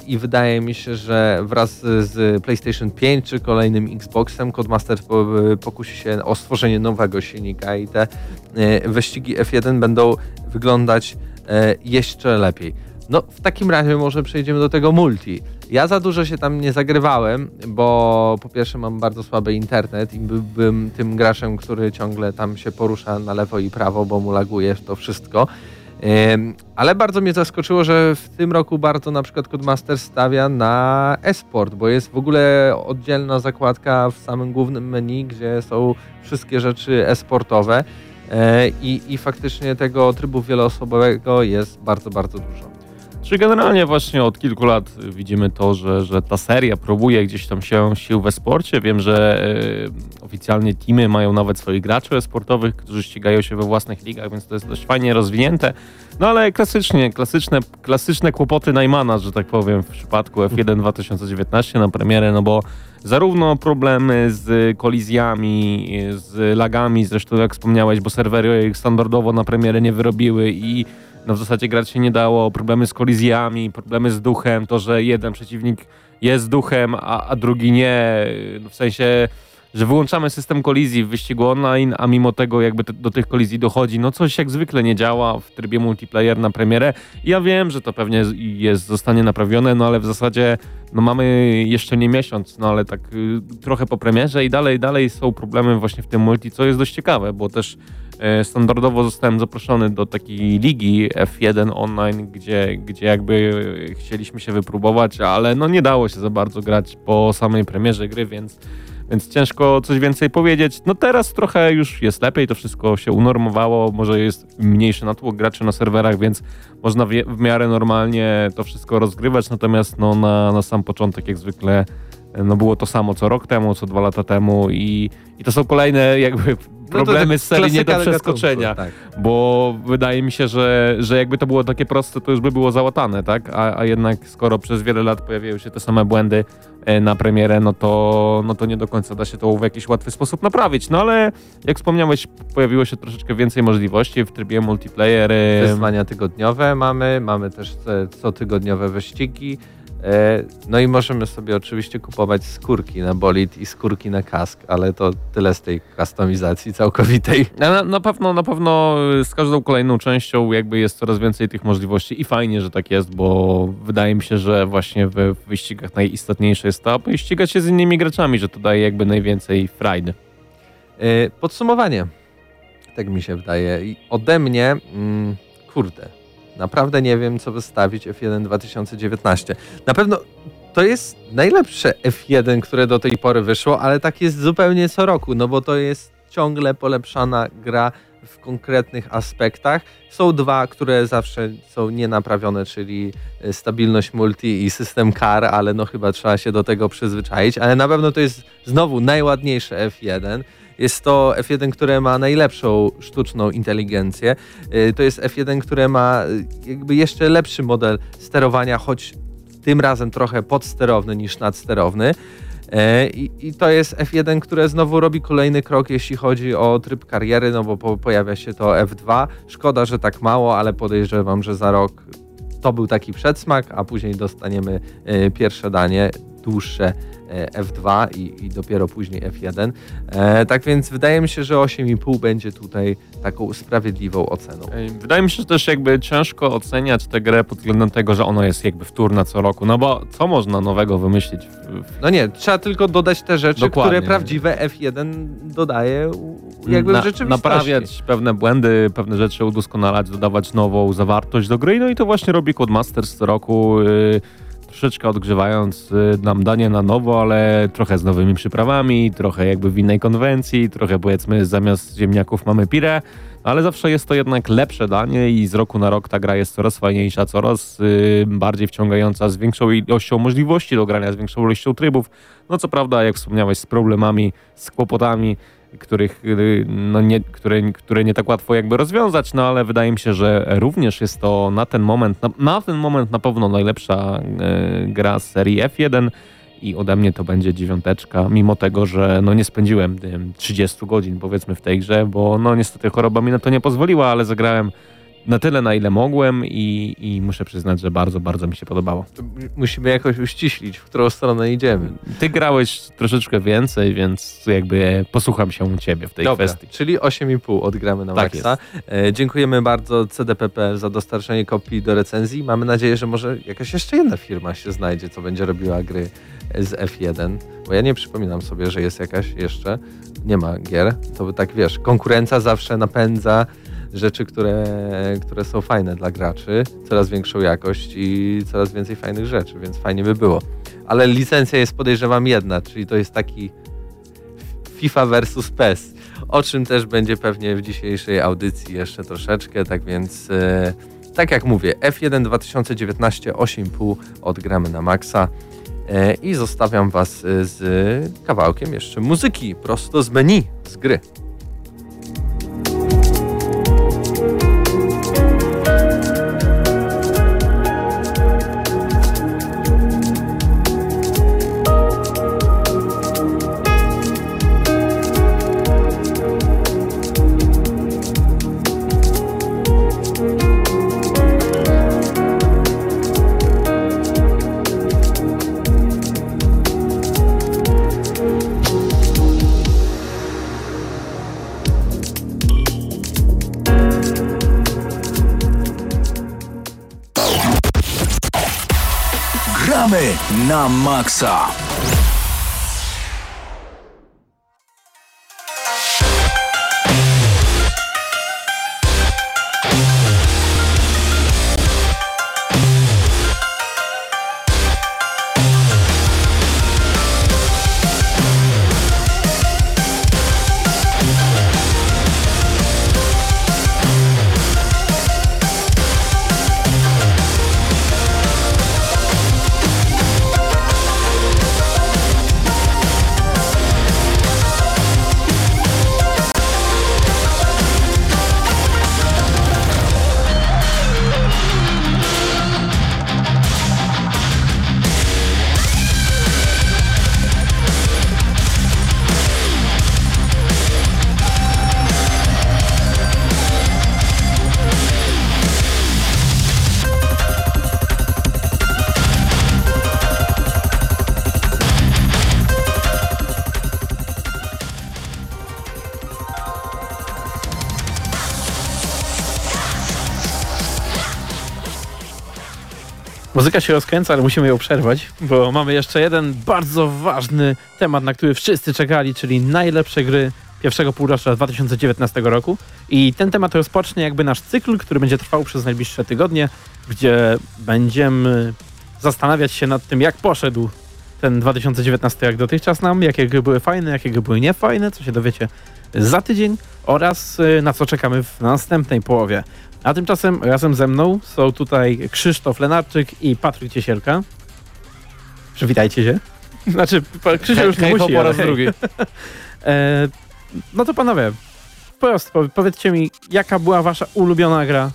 [0.07, 5.25] i wydaje mi się, że wraz z, PlayStation 5 czy kolejnym Xboxem Codemaster po,
[5.61, 8.07] pokusi się o stworzenie nowego silnika i te
[8.55, 10.15] e, wyścigi F1 będą
[10.53, 12.73] wyglądać e, jeszcze lepiej.
[13.09, 15.41] No, w takim razie może przejdziemy do tego multi.
[15.69, 20.19] Ja za dużo się tam nie zagrywałem, bo po pierwsze mam bardzo słaby internet i
[20.19, 24.75] byłbym tym graczem, który ciągle tam się porusza na lewo i prawo, bo mu laguje
[24.75, 25.47] to wszystko.
[26.75, 31.75] Ale bardzo mnie zaskoczyło, że w tym roku bardzo na przykład Codemaster stawia na esport,
[31.75, 37.83] bo jest w ogóle oddzielna zakładka w samym głównym menu, gdzie są wszystkie rzeczy esportowe
[38.31, 42.76] e, i, i faktycznie tego trybu wieloosobowego jest bardzo, bardzo dużo.
[43.27, 47.61] Czy generalnie właśnie od kilku lat widzimy to, że, że ta seria próbuje gdzieś tam
[47.61, 48.81] się sił we sporcie.
[48.81, 49.43] Wiem, że
[50.21, 54.47] e, oficjalnie teamy mają nawet swoich graczy esportowych, którzy ścigają się we własnych ligach, więc
[54.47, 55.73] to jest dość fajnie rozwinięte.
[56.19, 61.89] No ale klasycznie, klasyczne, klasyczne kłopoty Najmana, że tak powiem, w przypadku F1 2019 na
[61.89, 62.59] premierę, no bo
[63.03, 69.93] zarówno problemy z kolizjami, z lagami, zresztą jak wspomniałeś, bo serwery standardowo na premierę nie
[69.93, 70.85] wyrobiły i
[71.27, 75.03] no w zasadzie grać się nie dało, problemy z kolizjami, problemy z duchem, to, że
[75.03, 75.85] jeden przeciwnik
[76.21, 78.27] jest duchem, a, a drugi nie,
[78.61, 79.27] no w sensie,
[79.73, 83.59] że wyłączamy system kolizji w wyścigu online, a mimo tego jakby te, do tych kolizji
[83.59, 86.93] dochodzi, no coś jak zwykle nie działa w trybie multiplayer na premierę.
[87.23, 90.57] Ja wiem, że to pewnie jest, zostanie naprawione, no ale w zasadzie
[90.93, 95.09] no mamy jeszcze nie miesiąc, no ale tak y, trochę po premierze i dalej, dalej
[95.09, 97.77] są problemy właśnie w tym multi, co jest dość ciekawe, bo też
[98.43, 103.51] standardowo zostałem zaproszony do takiej ligi F1 online, gdzie, gdzie jakby
[103.99, 108.25] chcieliśmy się wypróbować, ale no nie dało się za bardzo grać po samej premierze gry,
[108.25, 108.59] więc
[109.09, 110.81] więc ciężko coś więcej powiedzieć.
[110.85, 115.63] No teraz trochę już jest lepiej, to wszystko się unormowało, może jest mniejszy natłok graczy
[115.63, 116.43] na serwerach, więc
[116.83, 121.37] można w, w miarę normalnie to wszystko rozgrywać, natomiast no, na, na sam początek jak
[121.37, 121.85] zwykle
[122.43, 125.09] no było to samo co rok temu, co dwa lata temu i,
[125.39, 126.57] i to są kolejne jakby
[126.89, 128.75] problemy tak z serii nie do przeskoczenia.
[128.75, 128.91] Tak.
[129.17, 132.71] Bo wydaje mi się, że, że jakby to było takie proste, to już by było
[132.71, 133.49] załatane, tak?
[133.53, 136.45] A, a jednak skoro przez wiele lat pojawiają się te same błędy
[136.85, 139.87] e, na premierę, no to, no to nie do końca da się to w jakiś
[139.87, 140.89] łatwy sposób naprawić.
[140.89, 141.31] No ale
[141.65, 145.31] jak wspomniałeś, pojawiło się troszeczkę więcej możliwości w trybie multiplayer.
[145.61, 149.57] Wyzwania tygodniowe mamy, mamy też te cotygodniowe wyścigi.
[150.03, 154.93] E, No i możemy sobie oczywiście kupować skórki na bolid i skórki na kask, ale
[154.93, 157.45] to tyle z tej kustomizacji całkowitej.
[157.57, 161.63] Na, na pewno, na pewno y, z każdą kolejną częścią jakby jest coraz więcej tych
[161.63, 166.67] możliwości i fajnie, że tak jest, bo wydaje mi się, że właśnie w wyścigach najistotniejsze
[166.67, 170.13] jest to, aby ścigać się z innymi graczami, że to daje jakby najwięcej frajdy.
[170.99, 172.07] E, Podsumowanie.
[172.95, 173.85] Tak mi się wydaje.
[173.85, 175.35] I ode mnie, mm,
[175.73, 176.09] kurde,
[176.57, 179.55] naprawdę nie wiem, co wystawić F1 2019.
[179.87, 180.19] Na pewno
[180.73, 185.35] to jest najlepsze F1, które do tej pory wyszło, ale tak jest zupełnie co roku,
[185.35, 187.91] no bo to jest ciągle polepszana gra
[188.27, 189.81] w konkretnych aspektach.
[190.09, 195.85] Są dwa, które zawsze są nienaprawione, czyli e, stabilność multi i system car, ale no
[195.85, 200.43] chyba trzeba się do tego przyzwyczaić, ale na pewno to jest znowu najładniejsze F1.
[200.79, 204.35] Jest to F1, które ma najlepszą sztuczną inteligencję.
[204.73, 206.23] Y, To jest F1, które ma
[206.65, 209.13] y, jakby jeszcze lepszy model sterowania, choć
[209.63, 212.13] tym razem trochę podsterowny niż nadsterowny.
[212.71, 217.05] E, I, I to jest F1, które znowu robi kolejny krok, jeśli chodzi o tryb
[217.05, 219.27] kariery, no bo po, pojawia się to F2.
[219.47, 222.03] Szkoda, że tak mało, ale podejrzewam, że za rok
[222.61, 226.09] to był taki przedsmak, a później dostaniemy e, pierwsze danie,
[226.51, 226.93] dłuższe
[227.29, 229.71] e, F2 i, i dopiero później F1.
[230.09, 234.65] E, tak więc wydaje mi się, że 8,5 będzie tutaj taką sprawiedliwą oceną.
[235.01, 238.45] Wydaje mi się, że też jakby ciężko oceniać tę grę pod względem tego, że ona
[238.45, 241.41] jest jakby wtórna co roku, no bo co można nowego wymyślić?
[241.47, 243.91] W, No nie, trzeba tylko dodać te rzeczy, Dokładnie.
[243.97, 246.11] które prawdziwe F1 dodaje
[246.67, 247.29] jakby na- w rzeczywistości.
[247.29, 252.33] Naprawiać pewne błędy, pewne rzeczy udoskonalać, dodawać nową zawartość do gry, no i to właśnie
[252.33, 254.21] robi Codemasters co roku, yy,
[254.77, 259.77] troszeczkę odgrzewając yy, nam danie na nowo, ale trochę z nowymi przyprawami, trochę jakby w
[259.77, 263.01] innej konwencji, trochę powiedzmy zamiast ziemniaków mamy pire,
[263.43, 266.55] ale zawsze jest to jednak lepsze danie i z roku na rok ta gra jest
[266.55, 271.73] coraz fajniejsza, coraz yy, bardziej wciągająca, z większą ilością możliwości do grania, z większą ilością
[271.73, 272.09] trybów.
[272.49, 275.37] No co prawda, jak wspomniałeś, z problemami, z kłopotami,
[275.79, 279.99] których, yy, no nie, które, które nie tak łatwo jakby rozwiązać, no ale wydaje mi
[279.99, 284.21] się, że również jest to na ten moment, na, na ten moment na pewno najlepsza
[284.81, 286.09] yy, gra z serii F1
[286.61, 290.85] i ode mnie to będzie dziewiąteczka, mimo tego, że no nie spędziłem nie wiem, 30
[290.85, 294.25] godzin powiedzmy w tej grze, bo no niestety choroba mi na to nie pozwoliła, ale
[294.25, 294.71] zagrałem
[295.27, 299.05] na tyle, na ile mogłem i, i muszę przyznać, że bardzo, bardzo mi się podobało.
[299.55, 301.89] Musimy jakoś uściślić, w którą stronę idziemy.
[302.19, 306.67] Ty grałeś troszeczkę więcej, więc jakby posłucham się ciebie w tej Dobra, kwestii.
[306.67, 308.57] czyli 8,5 odgramy na Tak maksa.
[308.91, 312.43] E, dziękujemy bardzo CDPP za dostarczenie kopii do recenzji.
[312.43, 316.09] Mamy nadzieję, że może jakaś jeszcze jedna firma się znajdzie, co będzie robiła gry
[316.59, 319.79] z F1, bo ja nie przypominam sobie, że jest jakaś jeszcze.
[320.25, 320.95] Nie ma gier.
[321.17, 323.45] To by tak wiesz, konkurencja zawsze napędza
[323.97, 324.63] rzeczy, które,
[325.21, 330.03] które są fajne dla graczy, coraz większą jakość i coraz więcej fajnych rzeczy, więc fajnie
[330.03, 330.41] by było.
[330.87, 333.51] Ale licencja jest podejrzewam jedna, czyli to jest taki
[334.77, 335.93] FIFA versus PES,
[336.27, 340.73] o czym też będzie pewnie w dzisiejszej audycji jeszcze troszeczkę, tak więc e,
[341.15, 345.27] tak jak mówię, F1 2019 8,5 odgramy na maksa
[345.89, 350.99] e, i zostawiam was e, z kawałkiem jeszcze muzyki prosto z menu, z gry.
[391.07, 391.56] Na
[463.37, 468.13] Muzyka się rozkręca, ale musimy ją przerwać, bo mamy jeszcze jeden bardzo ważny temat, na
[468.13, 470.31] który wszyscy czekali, czyli najlepsze gry
[470.61, 472.57] pierwszego półrocza 2019 roku.
[472.89, 476.49] I ten temat rozpocznie jakby nasz cykl, który będzie trwał przez najbliższe tygodnie,
[476.89, 478.53] gdzie będziemy
[479.01, 480.69] zastanawiać się nad tym, jak poszedł
[481.21, 485.11] ten 2019 jak dotychczas nam, jakie gry były fajne, jakie gry były niefajne, co się
[485.11, 485.47] dowiecie
[485.95, 489.43] za tydzień oraz y, na co czekamy w następnej połowie.
[489.83, 494.21] A tymczasem razem ze mną są tutaj Krzysztof Lenarczyk i Patryk Ciesielka.
[495.55, 496.19] Przywitajcie się.
[496.67, 497.01] Znaczy,
[497.41, 498.67] Krzysztof już nie musi, po raz drugi.
[499.65, 500.07] E,
[500.73, 501.31] no to panowie,
[501.85, 504.91] wprost po- powiedzcie mi, jaka była wasza ulubiona gra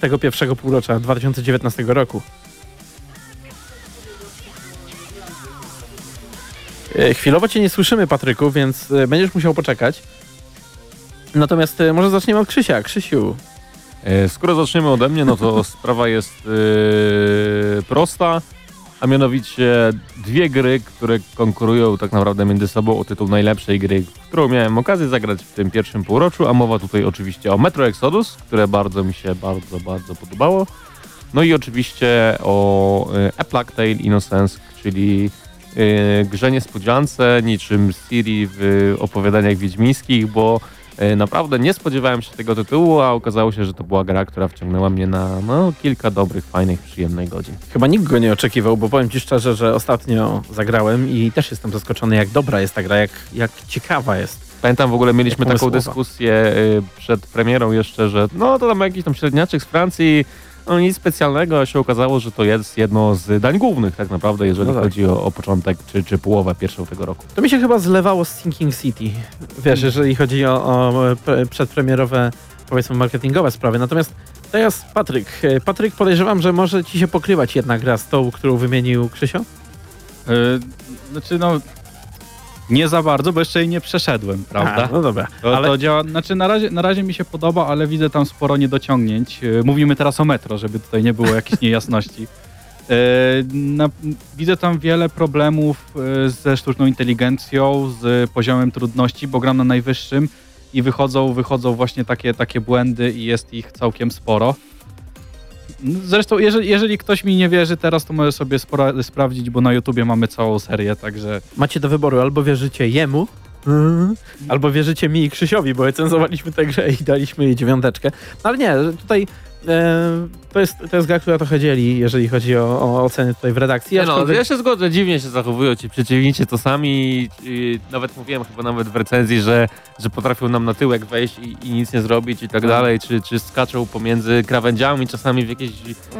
[0.00, 2.22] tego pierwszego półrocza 2019 roku?
[6.94, 10.02] E, Chwilowo cię nie słyszymy, Patryku, więc e, będziesz musiał poczekać.
[11.34, 12.82] Natomiast może zaczniemy od Krzysia.
[12.82, 13.36] Krzysiu,
[14.28, 16.48] Skoro zaczniemy ode mnie, no to sprawa jest
[17.78, 18.40] e, prosta,
[19.00, 24.48] a mianowicie dwie gry, które konkurują tak naprawdę między sobą o tytuł najlepszej gry, którą
[24.48, 28.68] miałem okazję zagrać w tym pierwszym półroczu, a mowa tutaj oczywiście o Metro Exodus, które
[28.68, 30.66] bardzo mi się bardzo, bardzo podobało.
[31.34, 35.30] No i oczywiście o e, A Plague Tale Innocence, czyli
[35.76, 40.81] e, grze niespodziance, niczym Siri w opowiadaniach wiedźmińskich, bo E,
[41.16, 44.90] Naprawdę nie spodziewałem się tego tytułu, a okazało się, że to była gra, która wciągnęła
[44.90, 47.54] mnie na no, kilka dobrych, fajnych, przyjemnych godzin.
[47.72, 51.70] chyba nikt go nie oczekiwał, bo powiem ci szczerze, że ostatnio zagrałem i też jestem
[51.70, 54.52] zaskoczony, jak dobra jest ta gra, jak, jak ciekawa jest.
[54.62, 59.04] Pamiętam w ogóle mieliśmy taką dyskusję y, przed premierą jeszcze, że no to tam jakiś
[59.04, 60.24] tam średniaczek z Francji,
[60.66, 64.46] no nic specjalnego, a się okazało, że to jest jedno z dań głównych tak naprawdę,
[64.46, 64.82] jeżeli No tak.
[64.82, 67.24] chodzi o, o początek czy, czy połowę pierwszą tego roku.
[67.34, 69.04] To mi się chyba zlewało z Thinking City,
[69.64, 70.92] wiesz, jeżeli chodzi o, o
[71.26, 72.30] pre- przedpremierowe,
[72.68, 73.78] powiedzmy, marketingowe sprawy.
[73.78, 74.14] Natomiast
[74.52, 75.26] teraz Patryk.
[75.42, 79.38] E, Patryk, podejrzewam, że może ci się pokrywać jedna gra z tą, którą wymienił Krzysio?
[80.28, 80.60] Yy,
[81.12, 81.60] znaczy no,
[82.70, 84.88] nie za bardzo, bo jeszcze jej nie przeszedłem, prawda?
[84.88, 87.66] A, no dobra, To, ale to działa, znaczy na razie, na razie mi się podoba,
[87.66, 89.42] ale widzę tam sporo niedociągnięć.
[89.42, 92.26] Yy, Mówimy teraz o metro, żeby tutaj nie było jakichś niejasności.
[92.88, 92.96] Yy,
[93.52, 93.88] na,
[94.36, 100.28] widzę tam wiele problemów yy, ze sztuczną inteligencją, z poziomem trudności, bo gram na najwyższym
[100.74, 104.54] i wychodzą, wychodzą właśnie takie, takie błędy i jest ich całkiem sporo.
[106.04, 108.58] Zresztą, jeżeli, jeżeli ktoś mi nie wierzy teraz, to może sobie
[109.02, 113.28] sprawdzić, bo na YouTubie mamy całą serię, także macie do wyboru albo wierzycie jemu,
[114.48, 118.10] albo wierzycie mi i Krzysiowi, bo recenzowaliśmy tę grę i daliśmy jej dziewiąteczkę.
[118.44, 119.26] No ale nie, tutaj
[120.52, 123.56] to, jest, to jest gra, która trochę dzieli, jeżeli chodzi o, o oceny tutaj w
[123.56, 123.96] redakcji.
[123.96, 127.28] Nie no, ja się zgodzę, dziwnie się zachowują ci przeciwnicy to sami.
[127.42, 131.56] i nawet mówiłem chyba nawet w recenzji, że, że potrafią nam na tyłek wejść i,
[131.68, 135.70] i nic nie zrobić i tak dalej, czy, czy skaczą pomiędzy krawędziami czasami w jakiś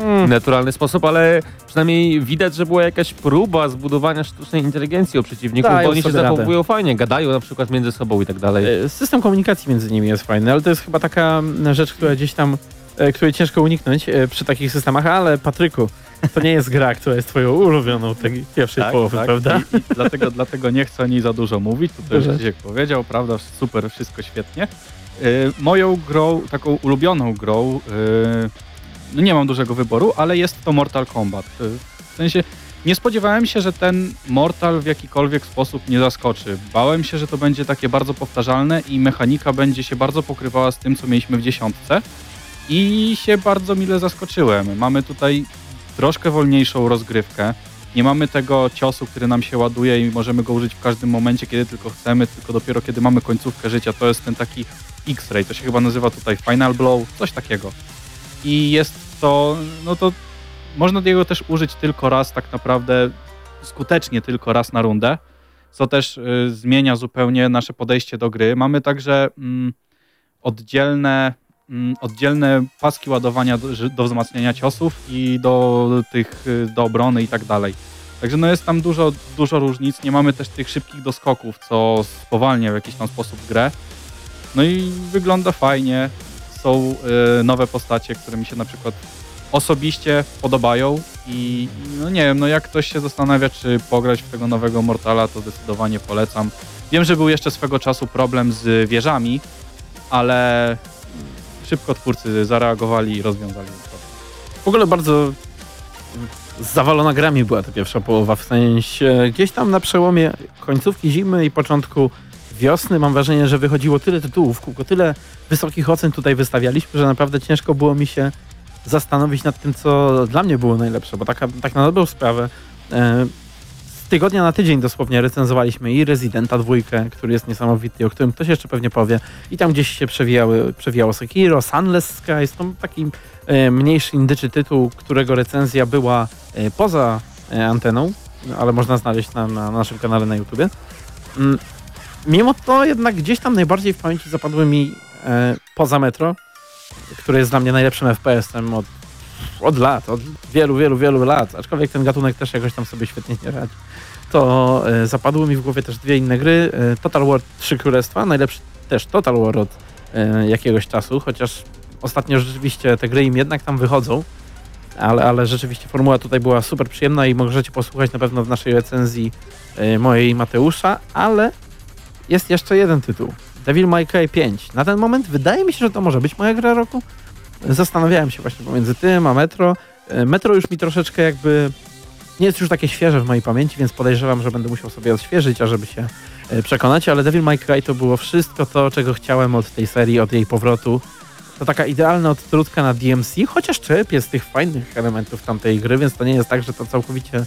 [0.02, 0.30] Mm.
[0.30, 5.86] naturalny sposób, ale przynajmniej widać, że była jakaś próba zbudowania sztucznej inteligencji o przeciwników, Dają
[5.88, 6.36] bo oni się sobie radę.
[6.36, 8.84] zachowują fajnie, gadają na przykład między sobą i tak dalej.
[8.84, 12.14] E, System komunikacji między nimi jest fajny, ale to jest chyba taka mm, rzecz, która
[12.14, 12.56] gdzieś tam, e,
[13.14, 15.88] której ciężko uniknąć e, przy takich systemach, ale Patryku,
[16.34, 19.60] to nie jest gra, która jest twoją ulubioną tej pierwszej połowy, prawda?
[19.72, 21.92] I, i dlatego, dlatego nie chcę o niej za dużo mówić.
[21.98, 22.16] Dobrze.
[22.16, 23.38] już Krzysiek powiedział, prawda?
[23.60, 24.68] Super, wszystko świetnie.
[25.22, 27.80] Y, moją grą, taką ulubioną grą,
[29.14, 31.46] no nie mam dużego wyboru, ale jest to Mortal Kombat.
[32.12, 32.44] W sensie
[32.86, 36.58] nie spodziewałem się, że ten Mortal w jakikolwiek sposób nie zaskoczy.
[36.72, 40.78] Bałem się, że to będzie takie bardzo powtarzalne i mechanika będzie się bardzo pokrywała z
[40.78, 42.02] tym, co mieliśmy w dziesiątce.
[42.68, 44.78] I się bardzo mile zaskoczyłem.
[44.78, 45.44] Mamy tutaj
[45.96, 47.54] troszkę wolniejszą rozgrywkę.
[47.96, 51.46] Nie mamy tego ciosu, który nam się ładuje i możemy go użyć w każdym momencie,
[51.46, 53.92] kiedy tylko chcemy, tylko dopiero kiedy mamy końcówkę życia.
[53.92, 54.64] To jest ten taki
[55.08, 57.72] X-ray, to się chyba nazywa tutaj Final Blow, coś takiego.
[58.44, 60.12] I jest to, no to
[60.76, 63.10] można jego też użyć tylko raz, tak naprawdę
[63.62, 65.18] skutecznie tylko raz na rundę,
[65.70, 68.56] co też y, zmienia zupełnie nasze podejście do gry.
[68.56, 69.72] Mamy także mm,
[70.42, 71.34] oddzielne,
[72.00, 77.44] oddzielne paski ładowania do, do wzmacniania ciosów i do tych, y, do obrony i tak
[77.44, 77.74] dalej.
[78.20, 80.02] Także no jest tam dużo, dużo różnic.
[80.02, 83.70] Nie mamy też tych szybkich doskoków, co spowalnia w jakiś tam sposób grę.
[84.54, 86.10] No i wygląda fajnie.
[86.62, 86.94] Są
[87.40, 88.94] y, nowe postacie, które mi się na przykład
[89.52, 91.68] osobiście podobają i
[92.00, 95.40] no nie wiem, no jak ktoś się zastanawia, czy pograć w tego nowego Mortala, to
[95.40, 96.50] zdecydowanie polecam.
[96.92, 99.40] Wiem, że był jeszcze swego czasu problem z wieżami,
[100.10, 100.76] ale
[101.66, 103.96] szybko twórcy zareagowali i rozwiązali to.
[104.64, 105.32] W ogóle bardzo
[106.60, 111.50] zawalona grami była ta pierwsza połowa, w sensie gdzieś tam na przełomie końcówki zimy i
[111.50, 112.10] początku
[112.58, 115.14] wiosny mam wrażenie, że wychodziło tyle tytułów kółko, tyle
[115.50, 118.32] wysokich ocen tutaj wystawialiśmy, że naprawdę ciężko było mi się
[118.86, 122.48] zastanowić nad tym, co dla mnie było najlepsze, bo taka, tak na dobrą sprawę
[122.92, 123.26] e,
[124.12, 128.68] tygodnia na tydzień dosłownie recenzowaliśmy i Residenta dwójkę, który jest niesamowity, o którym ktoś jeszcze
[128.68, 133.06] pewnie powie, i tam gdzieś się przewijały, przewijało Sekiro, Sunless Skies, to taki
[133.46, 137.20] e, mniejszy indyczy tytuł, którego recenzja była e, poza
[137.52, 138.12] e, anteną,
[138.58, 140.68] ale można znaleźć na, na naszym kanale na YouTubie.
[141.36, 141.58] Mm,
[142.26, 144.94] Mimo to jednak gdzieś tam najbardziej w pamięci zapadły mi
[145.24, 146.36] e, poza Metro,
[147.18, 148.86] które jest dla mnie najlepszym FPS-em od,
[149.62, 150.20] od lat, od
[150.52, 153.74] wielu, wielu, wielu lat, aczkolwiek ten gatunek też jakoś tam sobie świetnie nie radzi.
[154.32, 156.70] To e, zapadły mi w głowie też dwie inne gry.
[156.72, 159.68] E, Total War 3 Królestwa, najlepszy też Total War od
[160.14, 161.62] e, jakiegoś czasu, chociaż
[162.02, 164.24] ostatnio rzeczywiście te gry im jednak tam wychodzą,
[164.98, 168.72] ale, ale rzeczywiście formuła tutaj była super przyjemna i możecie posłuchać na pewno w naszej
[168.72, 169.32] recenzji
[169.98, 171.52] mojej Mateusza, ale
[172.28, 173.32] jest jeszcze jeden tytuł.
[173.66, 174.72] Devil May Cry 5.
[174.72, 177.02] Na ten moment wydaje mi się, że to może być moja gra roku.
[177.68, 179.76] Zastanawiałem się właśnie pomiędzy tym a Metro.
[180.08, 181.70] E, Metro już mi troszeczkę jakby
[182.40, 185.60] nie jest już takie świeże w mojej pamięci, więc podejrzewam, że będę musiał sobie odświeżyć,
[185.60, 186.06] ażeby się
[186.50, 190.20] e, przekonać, ale Devil May Cry to było wszystko to, czego chciałem od tej serii,
[190.20, 191.00] od jej powrotu.
[191.58, 196.14] To taka idealna odtrutka na DMC, chociaż czerpie z tych fajnych elementów tamtej gry, więc
[196.14, 197.44] to nie jest tak, że to całkowicie,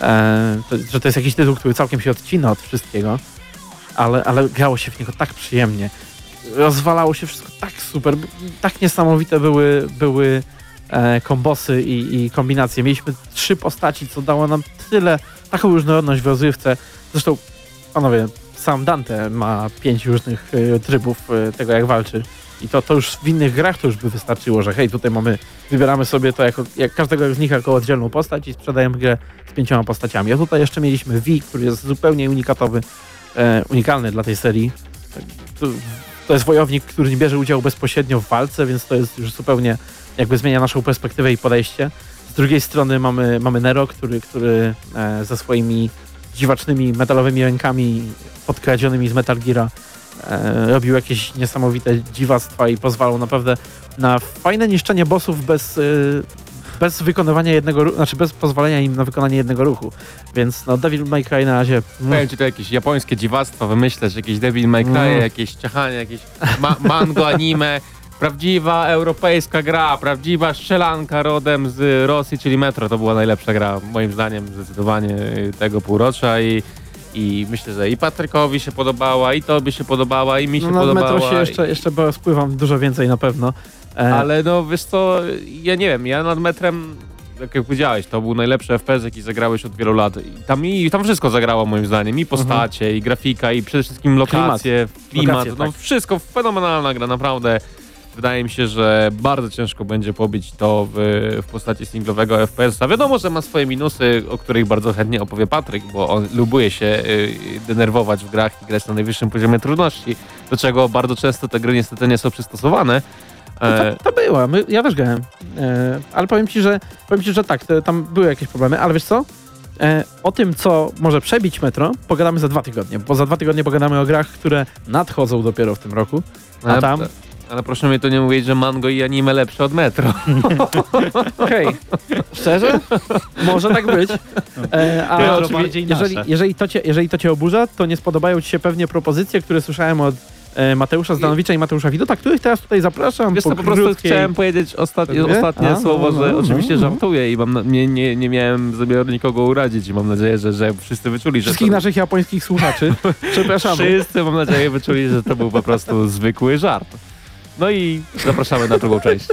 [0.00, 3.18] e, to, że to jest jakiś tytuł, który całkiem się odcina od wszystkiego,
[3.94, 5.90] ale, ale grało się w niego tak przyjemnie.
[6.56, 8.16] Rozwalało się wszystko tak super,
[8.60, 10.42] tak niesamowite były, były
[10.88, 12.82] e, kombosy i, i kombinacje.
[12.82, 15.18] Mieliśmy trzy postaci, co dało nam tyle,
[15.50, 16.76] taką różnorodność w rozrywce.
[17.12, 17.36] Zresztą,
[17.94, 18.26] panowie,
[18.56, 22.22] sam Dante ma pięć różnych e, trybów e, tego, jak walczy.
[22.62, 25.38] I to, to już w innych grach to już by wystarczyło, że hej, tutaj mamy,
[25.70, 29.18] wybieramy sobie to jako, jak każdego z nich jako oddzielną postać i sprzedajemy grę
[29.50, 30.32] z pięcioma postaciami.
[30.32, 32.80] A tutaj jeszcze mieliśmy V, który jest zupełnie unikatowy,
[33.36, 34.72] e, unikalny dla tej serii.
[36.28, 39.78] To, jest wojownik, który nie bierze udziału bezpośrednio w walce, więc to jest już zupełnie
[40.18, 41.90] jakby zmienia naszą perspektywę i podejście.
[42.30, 45.90] Z drugiej strony mamy, mamy Nero, który, który e, ze swoimi
[46.34, 48.02] dziwacznymi metalowymi rękami
[48.46, 49.68] podkradzionymi z Metal Geara
[50.26, 53.56] e, robił jakieś niesamowite dziwactwa i pozwalał naprawdę
[53.98, 55.82] na fajne niszczenie bossów bez, e,
[56.80, 59.92] bez wykonywania jednego ruchu, znaczy bez pozwolenia im na wykonanie jednego ruchu.
[60.34, 64.14] Więc no Devil May Cry na razie mm, Powiem ci to jakieś japońskie dziwactwa wymyśleć,
[64.14, 65.20] jakieś Devil May Cry, Mm.
[65.20, 66.20] jakieś ciachanie, jakieś
[66.60, 67.80] ma mango anime.
[68.20, 72.88] Prawdziwa europejska gra, prawdziwa strzelanka rodem z Rosji, czyli Metro.
[72.88, 75.16] To była najlepsza gra, moim zdaniem, zdecydowanie
[75.58, 76.62] tego półrocza i,
[77.14, 80.80] i myślę, że i Patrykowi się podobała, i tobie się podobała, i mi się no,
[80.80, 81.12] podobała.
[81.12, 83.52] metro się jeszcze, jeszcze bo spływam dużo więcej na pewno.
[83.96, 85.20] E, Ale no wiesz co,
[85.62, 86.96] ja nie wiem, ja nad metrem,
[87.40, 90.16] jak powiedziałeś, to był najlepszy FPS, jaki zagrałeś od wielu lat.
[90.16, 94.16] I tam, i tam wszystko zagrało moim zdaniem, i postacie, i grafika, i przede wszystkim
[94.18, 95.80] lokacje, klimat, Lokacje, no tak.
[95.80, 97.60] wszystko, fenomenalna gra, naprawdę.
[98.16, 100.96] Wydaje mi się, że bardzo ciężko będzie pobić to w,
[101.42, 102.88] w postaci singlowego FPS-a.
[102.88, 106.86] Wiadomo, że ma swoje minusy, o których bardzo chętnie opowie Patryk, bo on lubuje się
[106.86, 107.34] y,
[107.68, 110.16] denerwować w grach i grać na najwyższym poziomie trudności,
[110.50, 113.02] do czego bardzo często te gry niestety nie są przystosowane.
[113.60, 115.20] No E, to, to była, my, ja też grałem.
[115.58, 118.94] E, ale powiem ci, że powiem ci, że tak, te, tam były jakieś problemy, ale
[118.94, 119.24] wiesz co?
[119.80, 123.64] E, o tym, co może przebić metro, pogadamy za dwa tygodnie, bo za dwa tygodnie
[123.64, 126.22] pogadamy o grach, które nadchodzą dopiero w tym roku.
[126.64, 127.00] A Ale- tam,
[127.50, 130.14] Ale proszę mi to nie mówić, że mango i anime lepsze od metro.
[131.38, 131.66] okej,
[132.32, 132.80] szczerze?
[133.42, 134.10] Może tak być.
[134.72, 138.40] E, a Metro oczywiście, jeżeli, jeżeli, to cię, jeżeli to cię oburza, to nie spodobają
[138.40, 140.14] ci się pewnie propozycje, które słyszałem od
[140.76, 143.34] Mateusza Zdanowicza i Mateusza Widota, których teraz tutaj zapraszam.
[143.34, 146.80] Wiesz co, po prostu chciałem powiedzieć ostatnie, ostatnie A, słowo, no, że no, oczywiście no,
[146.80, 146.90] no.
[146.90, 150.74] żartuję i mam nie, nie, nie miałem zamiaru nikogo urazić i mam nadzieję, że, że
[150.74, 152.94] wszyscy wyczuli, że Wszystkich to, naszych japońskich słuchaczy.
[153.32, 153.76] Przepraszamy.
[153.76, 156.88] wszyscy mam nadzieję wyczuli, że to był po prostu zwykły żart.
[157.58, 159.26] No i zapraszamy na drugą część.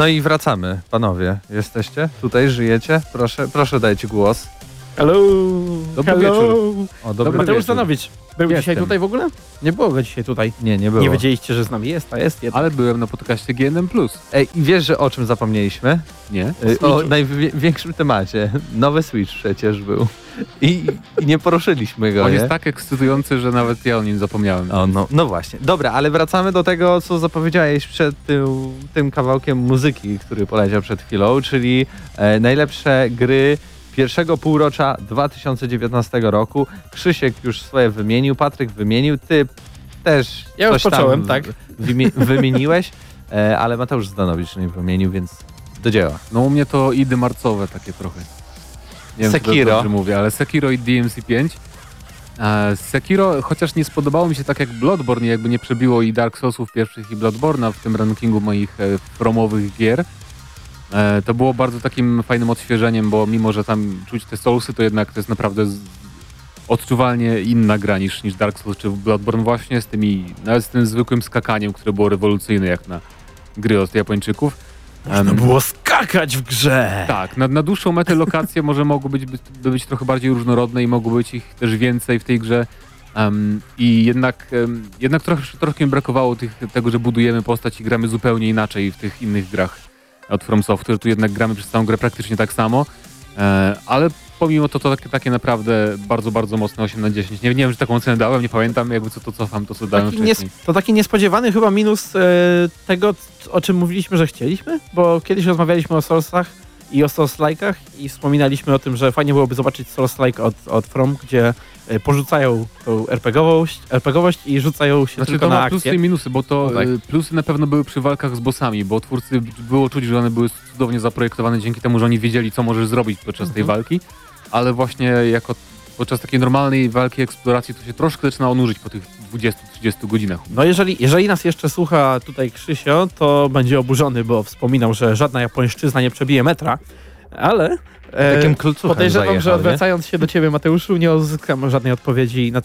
[0.00, 1.38] No i wracamy, panowie.
[1.50, 2.08] Jesteście?
[2.20, 3.00] Tutaj żyjecie?
[3.12, 4.48] Proszę, proszę dajcie głos.
[4.96, 5.14] Hello!
[6.02, 6.42] Dobry Hello!
[6.42, 6.86] wieczór.
[7.04, 7.62] O, dobry Mateusz wieczór.
[7.62, 8.62] Stanowicz Był Jestem.
[8.62, 9.28] dzisiaj tutaj w ogóle?
[9.62, 10.52] Nie było go dzisiaj tutaj.
[10.62, 11.02] Nie, nie było.
[11.02, 12.60] Nie wiedzieliście, że z nami jest, a jest jednak.
[12.60, 13.88] Ale byłem na podcaście GNM+.
[14.32, 16.00] Ej, i wiesz, że o czym zapomnieliśmy?
[16.30, 16.54] Nie?
[16.64, 18.50] Y, O największym temacie.
[18.74, 20.06] Nowy Switch przecież był.
[20.60, 20.84] I,
[21.20, 22.36] i nie poruszyliśmy go, On nie?
[22.36, 24.70] jest tak ekscytujący, że nawet ja o nim zapomniałem.
[24.70, 25.58] O, no, no właśnie.
[25.62, 28.46] Dobra, ale wracamy do tego, co zapowiedziałeś przed tym,
[28.94, 31.86] tym kawałkiem muzyki, który poleciał przed chwilą, czyli
[32.16, 33.58] e, najlepsze gry
[34.00, 36.66] pierwszego półrocza 2019 roku.
[36.90, 39.46] Krzysiek już swoje wymienił, Patryk wymienił, ty
[40.04, 41.44] też Ja już coś tam począłem, tak.
[41.80, 42.90] wymi- wymieniłeś,
[43.32, 45.30] e, ale Mateusz Zdanowicz nie wymienił, więc
[45.82, 46.18] do dzieła.
[46.32, 48.20] No u mnie to idy marcowe takie trochę.
[48.20, 49.70] Nie wiem, czy Sekiro.
[49.72, 51.48] dobrze mówię, ale Sekiro i DMC5.
[52.38, 56.38] E, Sekiro, chociaż nie spodobało mi się tak jak Bloodborne, jakby nie przebiło i Dark
[56.38, 58.84] Soulsów pierwszych i Bloodborne'a w tym rankingu moich e,
[59.18, 60.04] promowych gier,
[61.26, 65.12] to było bardzo takim fajnym odświeżeniem, bo mimo, że tam czuć te Soulsy, to jednak
[65.12, 65.66] to jest naprawdę
[66.70, 70.86] odczuwalnie inna gra niż, niż Dark Souls czy Bloodborne właśnie z tymi, nawet z tym
[70.86, 73.00] zwykłym skakaniem, które było rewolucyjne jak na
[73.56, 74.56] gry od Japończyków.
[75.06, 77.04] Em, było skakać w grze!
[77.08, 80.82] tak, na, na dłuższą metę lokacje może mogły być, by, by być trochę bardziej różnorodne
[80.82, 82.66] i mogło być ich też więcej w tej grze.
[83.14, 87.84] Em, I jednak, em, jednak trochę, trochę mi brakowało tych, tego, że budujemy postać i
[87.84, 89.89] gramy zupełnie inaczej w tych innych grach
[90.30, 90.98] od From Software.
[90.98, 92.86] Tu jednak gramy przez całą grę praktycznie tak samo,
[93.38, 94.08] e, ale
[94.38, 97.42] pomimo to to takie, takie naprawdę bardzo, bardzo mocne 8 na 10.
[97.42, 99.86] Nie, nie wiem, czy taką ocenę dałem, nie pamiętam, jakby co to cofam, to co
[99.86, 100.50] dałem Taki nies- wcześniej.
[100.66, 102.20] to taki niespodziewany chyba minus e,
[102.86, 103.14] tego,
[103.50, 106.46] o czym mówiliśmy, że chcieliśmy, bo kiedyś rozmawialiśmy o Soulsach
[106.92, 111.16] i o Souls-like'ach i wspominaliśmy o tym, że fajnie byłoby zobaczyć Souls-like od, od From,
[111.22, 111.54] gdzie
[111.88, 115.94] e, porzucają tą RPGowość, RPGowość i rzucają się Znaczy tylko to na ma plusy akcję.
[115.94, 116.88] i minusy, bo to No tak.
[117.08, 120.48] plusy na pewno były przy walkach z bossami, bo twórcy było czuć, że one były
[120.72, 123.66] cudownie zaprojektowane dzięki temu, że oni wiedzieli, co możesz zrobić podczas tej Mhm.
[123.78, 124.00] walki,
[124.50, 125.54] ale właśnie jako
[126.00, 129.02] podczas takiej normalnej walki, eksploracji to się troszkę zaczyna onurzyć po tych
[129.34, 129.52] 20-30
[130.06, 130.40] godzinach.
[130.50, 135.40] No jeżeli, jeżeli nas jeszcze słucha tutaj Krzysio, to będzie oburzony, bo wspominał, że żadna
[135.40, 136.78] japońszczyzna nie przebije metra,
[137.36, 137.78] ale
[138.12, 139.56] e, Takim podejrzewam, zajechał, że nie?
[139.56, 142.62] odwracając się do ciebie Mateuszu, nie uzyskam żadnej odpowiedzi na,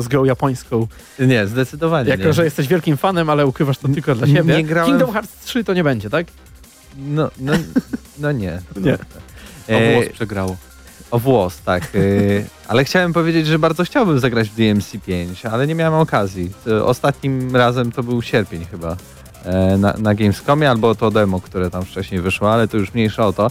[0.00, 0.86] z grą japońską.
[1.18, 2.32] Nie, zdecydowanie Jako, nie.
[2.32, 4.62] że jesteś wielkim fanem, ale ukrywasz to tylko dla Nie siebie.
[4.62, 6.26] grałem Kingdom Hearts 3 to nie będzie, tak?
[6.98, 7.52] No, no,
[8.18, 8.58] no nie.
[8.76, 8.94] Nie.
[8.94, 8.98] O
[9.72, 10.56] E, włos przegrało.
[11.10, 11.94] O włos, tak.
[11.94, 16.50] y, ale chciałem powiedzieć, że bardzo chciałbym zagrać w DMC5, ale nie miałem okazji.
[16.64, 18.96] To Ostatnim razem to był sierpień chyba
[19.44, 23.26] e, na, na Gamescomie, albo to demo, które tam wcześniej wyszło, ale to już mniejsza
[23.26, 23.50] o to.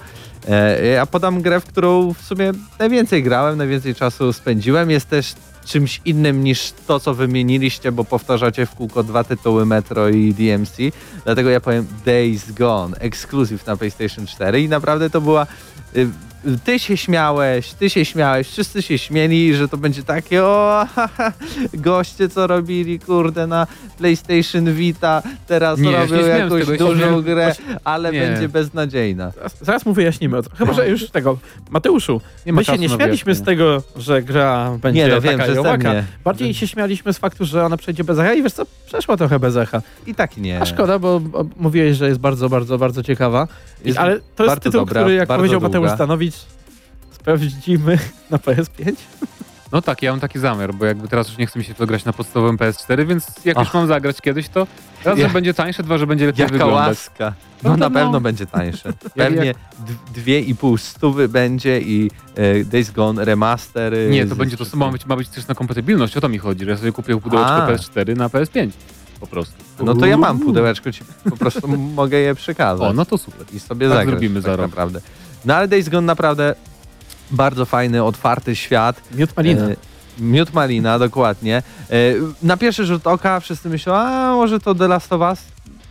[0.50, 4.92] E, Ja podam grę, w którą w sumie najwięcej grałem, najwięcej czasu spędziłem.
[4.92, 5.34] Jest też
[5.66, 10.78] czymś innym niż to, co wymieniliście, bo powtarzacie w kółko dwa tytuły Metro i DMC.
[11.26, 15.48] Dlatego ja powiem Days Gone, ekskluzyw na PlayStation 4 i naprawdę to była...
[16.64, 21.34] Ty się śmiałeś, ty się śmiałeś, wszyscy się śmieli, że to będzie takie o, haha,
[21.74, 23.68] goście co robili, kurde, na
[23.98, 28.20] PlayStation Vita, teraz Nie, robią nie jakąś tego, dużą śmiałem- grę, ale Nie.
[28.22, 29.32] będzie beznadziejna.
[29.32, 30.38] Zaraz, zaraz mu wyjaśnimy.
[30.38, 31.38] o co- Chyba, że już tego.
[31.70, 35.54] Mateuszu, Nie my się nie śmialiśmy z tego, że gra będzie Nie, no wiem, taka
[35.94, 36.04] że.
[36.24, 39.40] Bardziej się śmialiśmy z faktu, że ona przejdzie bez echa i wiesz co, przeszła trochę
[39.40, 39.82] bez echa.
[40.08, 40.62] I tak nie.
[40.62, 41.22] A szkoda, bo,
[41.58, 43.48] mówiłeś, że jest bardzo, bardzo, bardzo ciekawa.
[43.86, 45.80] Jest ale to jest tytuł, dobra, który jak powiedział długa.
[45.80, 46.36] Mateusz Stanowicz,
[47.32, 47.98] sprawdzimy
[48.32, 48.94] na PS5.
[49.72, 51.86] No tak, ja mam taki zamiar, bo jakby teraz już nie chce mi się to
[51.88, 53.74] grać na podstawowym PS4, więc jak już Ach.
[53.74, 54.68] mam zagrać kiedyś, to
[55.06, 56.88] raz, Ja- że będzie tańsze, dwa, że będzie lepiej Jaka wyglądać.
[56.88, 57.34] łaska.
[57.64, 57.96] No No, to na no.
[58.00, 58.94] pewno będzie tańsze.
[59.16, 63.94] Pewnie d- dwie i pół stówy będzie i e, Days Gone remaster.
[63.94, 66.30] e, Nie, to z- będzie to ma być, ma być też na kompatybilność, o to
[66.30, 67.68] mi chodzi, że ja sobie kupię pudełeczko A.
[67.68, 68.70] PS4 na PS5
[69.20, 69.54] po prostu.
[69.84, 71.68] No to ja mam pudełeczko, ci po prostu
[72.02, 72.90] mogę je przekazać.
[72.90, 73.46] O, no to super.
[73.54, 74.10] I sobie tak zagrać.
[74.10, 74.70] zrobimy za tak rok.
[74.70, 75.02] naprawdę.
[75.46, 76.56] No ale Days Gone naprawdę
[77.32, 79.02] bardzo fajny, otwarty świat.
[79.12, 79.66] Miód malina.
[79.66, 79.76] E,
[80.20, 81.58] Miód malina, dokładnie.
[81.58, 81.94] E,
[82.42, 85.40] Na pierwszy rzut oka wszyscy myślą, a może to The Last of Us?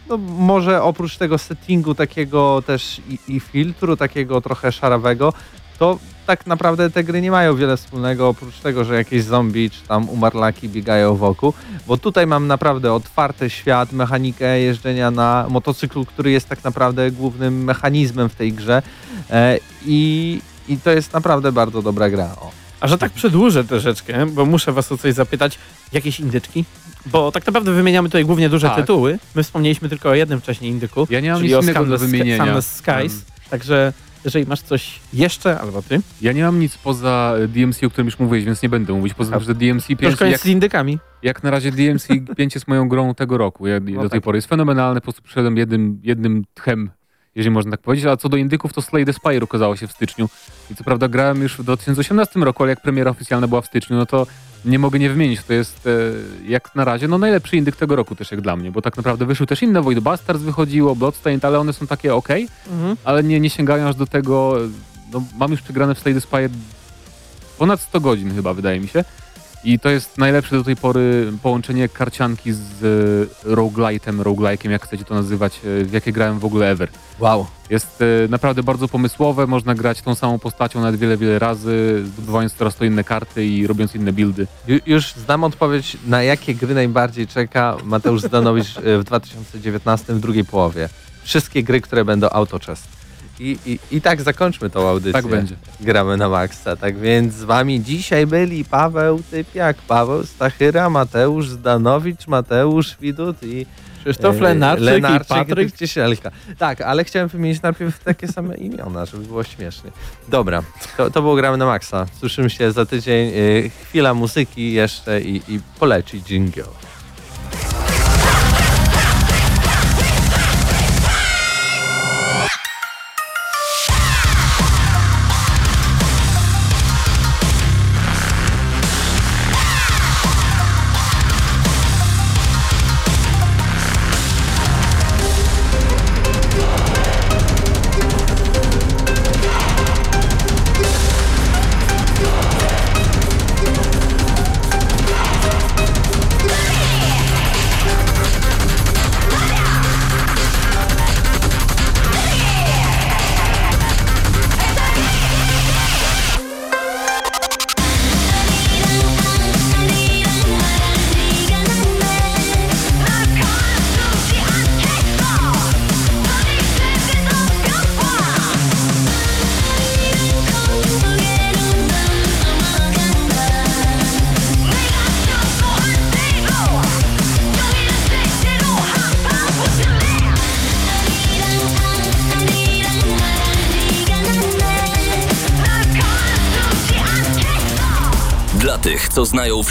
[0.09, 5.32] No może oprócz tego settingu takiego też i, i filtru, takiego trochę szarawego,
[5.78, 9.82] to tak naprawdę te gry nie mają wiele wspólnego, oprócz tego, że jakieś zombie czy
[9.89, 11.53] tam umarlaki biegają wokół,
[11.87, 17.64] bo tutaj mam naprawdę otwarty świat, mechanikę jeżdżenia na motocyklu, który jest tak naprawdę głównym
[17.64, 18.82] mechanizmem w tej grze
[19.30, 22.24] e, i, i to jest naprawdę bardzo dobra gra.
[22.40, 22.50] O.
[22.80, 25.58] A że tak przedłużę troszeczkę, bo muszę was o coś zapytać,
[25.92, 26.64] jakieś indyczki?
[27.06, 28.76] Bo tak naprawdę wymieniamy tutaj głównie duże Tak.
[28.76, 29.18] tytuły.
[29.34, 31.98] My wspomnieliśmy tylko o jednym wcześniej indyku, Ja nie mam czyli nic o innego do
[31.98, 32.44] wymienienia.
[32.44, 33.24] Sunless Skies.
[33.50, 33.92] Także
[34.24, 38.18] jeżeli masz coś jeszcze, albo ty, Ja nie mam nic poza DMC, o którym już
[38.18, 39.14] mówiłeś, więc nie będę mówić.
[39.14, 40.98] Poza tym, że DMC to już 5, koniec jak, z indykami.
[41.22, 43.66] jak na razie DMC 5 jest moją grą tego roku.
[43.66, 44.22] Ja, do tej tak.
[44.22, 46.90] pory jest fenomenalne, po prostu przyszedłem jednym, jednym tchem,
[47.37, 48.07] jeżeli można tak powiedzieć.
[48.07, 50.28] A co do indyków, to Slay the Spire ukazało się w styczniu.
[50.70, 53.97] I co prawda grałem już w 2018 roku, ale jak premiera oficjalna była w styczniu,
[53.97, 54.26] no to
[54.64, 55.43] nie mogę nie wymienić.
[55.43, 55.91] To jest e,
[56.49, 59.26] jak na razie no najlepszy indyk tego roku też jak dla mnie, bo tak naprawdę
[59.26, 62.28] wyszły też inne, Void Bastards wychodziło, Bloodstained, ale one są takie ok,
[62.72, 62.97] Mhm.
[63.05, 64.55] ale nie, nie sięgają aż do tego,
[65.12, 66.49] no mam już przegrane w Slay the Spire
[67.59, 69.05] ponad 100 godzin chyba, wydaje mi się.
[69.64, 72.61] I to jest najlepsze do tej pory połączenie karcianki z
[73.44, 76.88] e, roguelite'em, roguelike'iem, jak chcecie to nazywać, e, w jakie grałem w ogóle ever.
[77.18, 77.46] Wow.
[77.70, 82.54] Jest e, naprawdę bardzo pomysłowe, można grać tą samą postacią nawet wiele, wiele razy, zdobywając
[82.54, 84.46] coraz to inne karty i robiąc inne buildy.
[84.68, 90.44] Ju, już znam odpowiedź, na jakie gry najbardziej czeka Mateusz Zdanowicz w 2019 w drugiej
[90.44, 90.88] połowie.
[91.22, 92.82] Wszystkie gry, które będą autochess.
[93.41, 95.12] I, i, I tak zakończmy tą audycję.
[95.12, 95.55] Tak będzie.
[95.80, 96.76] Gramy na maksa.
[96.76, 103.66] Tak więc z wami dzisiaj byli Paweł Typiak, Paweł Stachyra, Mateusz Zdanowicz, Mateusz Widut i
[104.07, 105.76] Krzysztof Lenarczyk, Lenarczyk i Patryk.
[105.76, 106.30] Ciesielka.
[106.59, 109.91] Tak, ale chciałem wymienić najpierw takie same imiona, żeby było śmiesznie.
[110.28, 110.62] Dobra,
[110.97, 112.07] to, to było Gramy na maksa.
[112.20, 113.28] Słyszymy się za tydzień.
[113.28, 116.64] E, chwila muzyki jeszcze i, i poleci jingle.